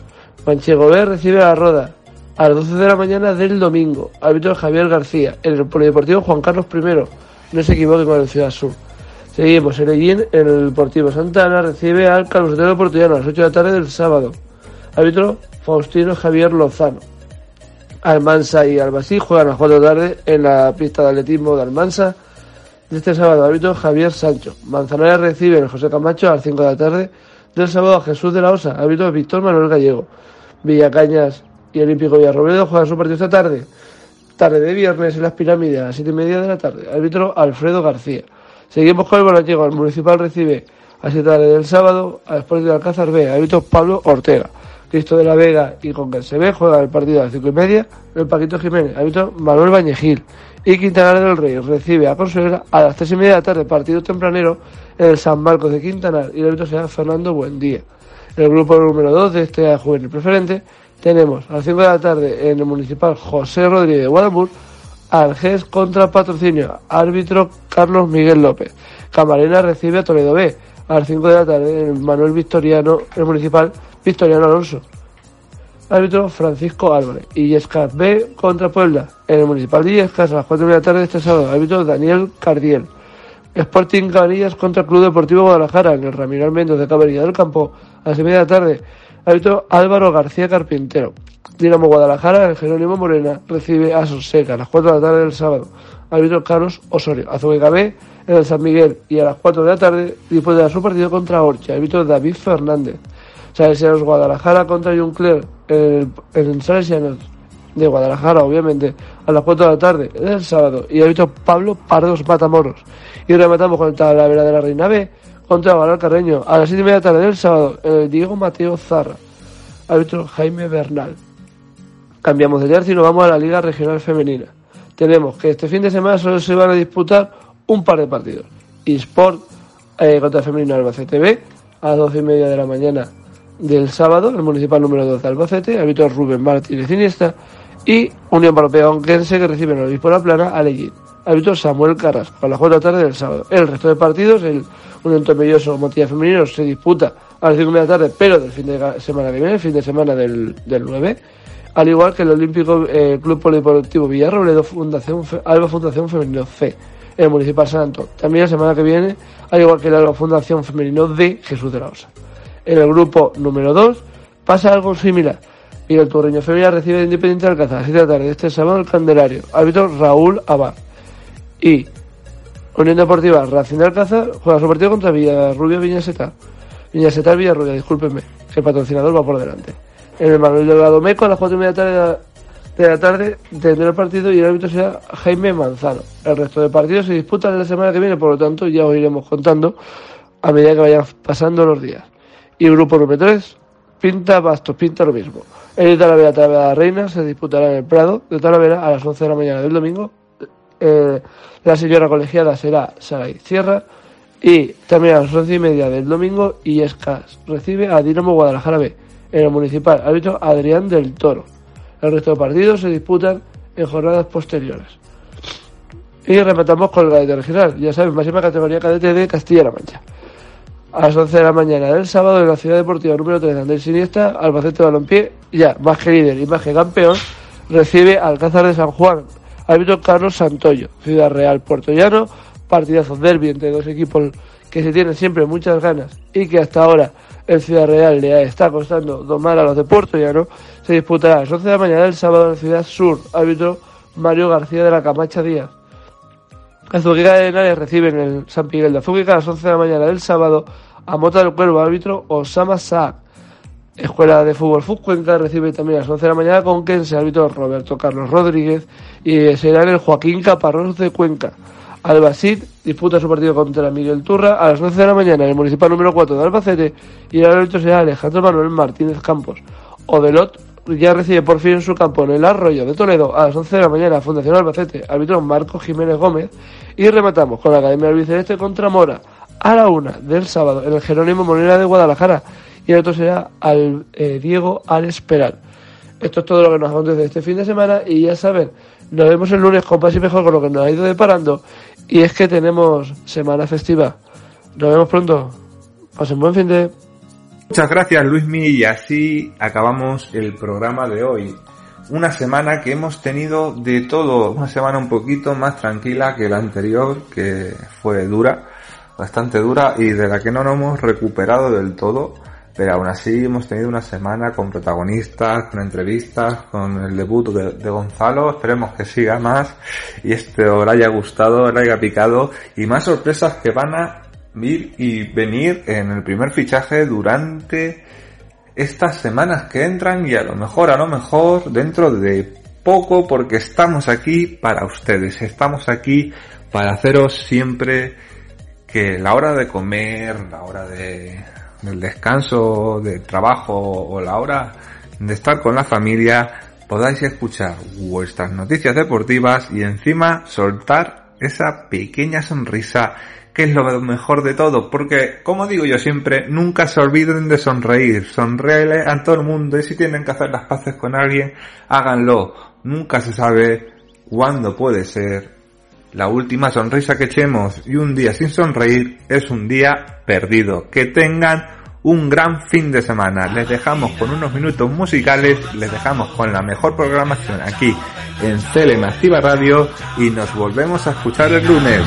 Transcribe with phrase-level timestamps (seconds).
[0.46, 1.92] Manchego B recibe a la Roda
[2.38, 4.12] a las 12 de la mañana del domingo.
[4.22, 5.36] Árbitro Javier García.
[5.44, 7.56] En el Polideportivo Juan Carlos I.
[7.56, 8.72] No se equivoque con el Ciudad Sur.
[9.36, 9.78] Seguimos.
[9.80, 13.48] El Ellín en el Deportivo Santana recibe al Carlos Otero Portullano a las 8 de
[13.48, 14.32] la tarde del sábado.
[14.96, 17.00] Árbitro Faustino Javier Lozano.
[18.02, 21.56] Almansa y Albasí juegan a las 4 de la tarde en la pista de atletismo
[21.56, 22.16] de Almansa.
[22.90, 24.56] Este sábado, árbitro Javier Sancho.
[24.66, 27.10] Manzanares recibe el José Camacho a las 5 de la tarde
[27.56, 28.72] del sábado a Jesús de la Osa.
[28.72, 30.08] Árbitro Víctor Manuel Gallego.
[30.64, 33.66] Villacañas y Olímpico Villarrobledo juegan su partido esta tarde.
[34.38, 36.88] Tarde de viernes en las pirámides a las 7 y media de la tarde.
[36.94, 38.24] Árbitro Alfredo García.
[38.70, 39.66] Seguimos con el Bolatiego.
[39.66, 40.66] El municipal recibe
[41.02, 43.30] a 7 de la tarde del sábado al Sporting de Alcázar B.
[43.30, 44.50] Árbitro Pablo Ortega.
[44.90, 47.88] Cristo de la Vega y Conquense B juegan el partido a las 5 y media.
[48.16, 48.96] El Paquito Jiménez.
[48.96, 50.24] Árbitro Manuel Bañegil.
[50.64, 53.66] Y Quintanar del Rey recibe a Consuela a las 3 y media de la tarde.
[53.66, 54.58] Partido tempranero
[54.98, 56.32] en el San Marcos de Quintanar.
[56.34, 57.82] Y el árbitro será Fernando Buendía.
[58.36, 60.62] En el grupo número 2 de este juvenil preferente
[61.02, 64.50] tenemos a las 5 de la tarde en el municipal José Rodríguez de Guadalmur
[65.10, 68.74] al GES contra patrocinio, árbitro Carlos Miguel López.
[69.12, 70.56] Camarena recibe a Toledo B
[70.88, 73.72] a las 5 de la tarde en el Manuel Victoriano, el municipal
[74.04, 74.82] Victoriano Alonso.
[75.90, 77.26] Árbitro Francisco Álvarez.
[77.36, 81.00] Illescas B contra Puebla en el municipal de Illescas a las 4 de la tarde
[81.00, 81.50] de este sábado.
[81.50, 82.86] Árbitro Daniel Cardiel.
[83.56, 87.72] Sporting Cabanillas contra Club Deportivo Guadalajara en el Ramiro Almendros de Cabanilla del Campo
[88.04, 88.82] a las 6 y media de la tarde.
[89.26, 91.14] Árbitro Álvaro García Carpintero.
[91.58, 95.34] Dinamo Guadalajara, el Jerónimo Morena, recibe a Sonseca a las 4 de la tarde del
[95.34, 95.68] sábado.
[96.10, 97.30] Árbitro Carlos Osorio.
[97.30, 97.96] Azuega B
[98.28, 101.44] en el San Miguel y a las 4 de la tarde disputará su partido contra
[101.44, 101.74] Orcha.
[101.74, 102.96] Árbitro David Fernández.
[103.54, 107.18] Salesianos Guadalajara contra Juncler en, en Salesianos
[107.74, 108.94] de Guadalajara, obviamente,
[109.26, 110.86] a las 4 de la tarde del sábado.
[110.90, 112.82] Y árbitro Pablo Pardos Matamoros.
[113.28, 115.10] Y rematamos con el Talavera de la Reina B
[115.48, 118.10] contra Valor Carreño a las 7 y media de la tarde del sábado en el
[118.10, 119.16] Diego Mateo Zarra.
[119.88, 121.16] Árbitro Jaime Bernal.
[122.22, 124.57] Cambiamos de tercio y nos vamos a la Liga Regional Femenina.
[124.98, 127.32] Tenemos que este fin de semana solo se van a disputar
[127.68, 128.46] un par de partidos.
[128.84, 129.40] eSport
[130.00, 131.40] eh, contra Femenino Albacete B
[131.82, 133.08] a las 12 y media de la mañana
[133.60, 137.36] del sábado, el municipal número 12 de Albacete, árbitro Rubén Martínez Iniesta
[137.86, 140.92] y Unión Europea Onquense que reciben el obispo La Plana a Leguín.
[141.26, 143.46] Árbitro Samuel Carrasco a las 4 de la tarde del sábado.
[143.52, 144.64] El resto de partidos, el
[145.04, 148.66] Unión Tomelloso Motilla Femenino se disputa a las 5 de la tarde, pero del fin
[148.66, 151.18] de semana que viene, el fin de semana del, del 9,
[151.78, 156.76] al igual que el Olímpico eh, Club Polideportivo Villarrobledo Fundación Alba Fundación Femenino C,
[157.16, 158.10] el Municipal Santo.
[158.20, 159.16] También la semana que viene,
[159.52, 162.10] al igual que el Alba Fundación Femenino D, Jesús de la Osa.
[162.66, 164.04] En el grupo número 2
[164.44, 165.40] pasa algo similar.
[165.88, 168.26] Y el Torreño Femenina recibe de Independiente de Alcázar a las 7 de la tarde
[168.26, 169.44] de este sábado el Candelario.
[169.54, 170.74] Árbitro Raúl Abad.
[171.62, 171.86] Y
[172.76, 176.34] Unión Deportiva Racing de Alcázar juega su partido contra Villarrubia Viñaseta.
[176.92, 179.87] Viñaseta Villarrubia, discúlpenme, que el patrocinador va por delante.
[180.20, 182.18] En el Manuel Delgado Meco a las 4 y media
[182.78, 186.02] de la tarde, tendrá el partido y el árbitro será Jaime Manzano.
[186.24, 188.96] El resto de partidos se disputan la semana que viene, por lo tanto ya os
[188.96, 189.76] iremos contando
[190.42, 192.04] a medida que vayan pasando los días.
[192.58, 193.58] Y el grupo número 3,
[194.00, 195.42] pinta bastos, pinta lo mismo.
[195.76, 199.24] El de Talavera Talavera Reina se disputará en el Prado de Talavera a las 11
[199.24, 200.12] de la mañana del domingo.
[200.80, 201.22] Eh,
[201.64, 203.84] la señora colegiada será Saray Sierra
[204.42, 209.07] y también a las 11 y media del domingo Illescas recibe a Dinamo Guadalajara B
[209.32, 211.46] en el municipal árbitro Adrián del Toro.
[212.02, 213.42] El resto de partidos se disputan
[213.76, 214.88] en jornadas posteriores.
[216.26, 220.02] Y rematamos con el cadete regional, ya saben, máxima categoría cadete de Castilla-La Mancha.
[220.92, 223.62] A las 11 de la mañana del sábado en la ciudad deportiva número 3 de
[223.62, 227.16] Andrés Siniestra, Albacete Balompié, ya más que líder y más que campeón,
[227.70, 229.24] recibe Alcázar de San Juan,
[229.68, 232.28] árbitro Carlos Santoyo, Ciudad Real Puerto Llano,
[232.68, 234.32] partidazo derbi entre dos equipos
[234.70, 237.12] que se tienen siempre muchas ganas y que hasta ahora
[237.48, 240.48] el Ciudad Real le está costando domar a los de Puerto Llano,
[240.84, 243.80] se disputará a las 11 de la mañana del sábado en ciudad sur, árbitro
[244.16, 245.70] Mario García de la Camacha Díaz.
[246.92, 249.78] Azuquica de Henares recibe en el San Miguel de Azuquica a las 11 de la
[249.78, 250.66] mañana del sábado
[251.06, 253.16] a Mota del Cuervo, árbitro Osama Saak.
[253.96, 257.18] Escuela de Fútbol FUT Cuenca recibe también a las 11 de la mañana con Kense,
[257.18, 258.88] árbitro Roberto Carlos Rodríguez
[259.24, 261.54] y será en el Joaquín Caparrós de Cuenca.
[262.04, 265.56] Albacid disputa su partido contra Miguel Turra a las 11 de la mañana en el
[265.58, 266.94] municipal número 4 de Albacete
[267.30, 269.60] y el árbitro será Alejandro Manuel Martínez Campos.
[270.06, 270.58] Odelot
[270.98, 273.76] ya recibe por fin en su campo en el Arroyo de Toledo a las 11
[273.76, 276.50] de la mañana Fundación Albacete, árbitro Marco Jiménez Gómez
[276.96, 279.22] y rematamos con la Academia Albiceleste contra Mora
[279.60, 282.42] a la una del sábado en el Jerónimo Molina de Guadalajara
[282.86, 285.56] y el otro será al eh, Diego Alex Peral.
[286.22, 288.72] Esto es todo lo que nos acontece este fin de semana y ya saben,
[289.12, 291.62] nos vemos el lunes con más y mejor con lo que nos ha ido deparando
[292.08, 294.16] y es que tenemos semana festiva.
[294.76, 295.50] Nos vemos pronto.
[296.18, 296.90] Pasen buen fin de...
[297.70, 301.56] Muchas gracias Luismi y así acabamos el programa de hoy.
[302.10, 306.58] Una semana que hemos tenido de todo, una semana un poquito más tranquila que la
[306.58, 308.64] anterior, que fue dura,
[309.18, 312.36] bastante dura y de la que no nos hemos recuperado del todo,
[312.78, 317.90] pero aún así hemos tenido una semana con protagonistas, con entrevistas, con el debut de,
[317.90, 319.76] Gonzalo, esperemos que siga más
[320.24, 322.52] y este os haya gustado, os haya picado.
[322.76, 324.22] Y más sorpresas que van a
[324.62, 328.06] ir y venir en el primer fichaje durante
[328.76, 333.56] estas semanas que entran y a lo mejor, a lo mejor dentro de poco porque
[333.56, 336.32] estamos aquí para ustedes, estamos aquí
[336.72, 338.16] para haceros siempre
[338.86, 341.44] que la hora de comer, la hora de,
[341.90, 344.74] del descanso, del trabajo o la hora
[345.20, 346.48] de estar con la familia
[346.88, 353.16] podáis escuchar vuestras noticias deportivas y encima soltar esa pequeña sonrisa
[353.54, 357.58] que es lo mejor de todo, porque como digo yo siempre, nunca se olviden de
[357.58, 361.54] sonreír, sonreírle a todo el mundo y si tienen que hacer las paces con alguien,
[361.88, 363.88] háganlo, nunca se sabe
[364.30, 365.58] cuándo puede ser
[366.14, 367.84] la última sonrisa que echemos.
[367.86, 370.90] Y un día sin sonreír es un día perdido.
[370.90, 371.66] Que tengan
[372.08, 373.48] un gran fin de semana.
[373.48, 377.94] Les dejamos con unos minutos musicales, les dejamos con la mejor programación aquí
[378.42, 382.02] en CLM Activa Radio y nos volvemos a escuchar el lunes.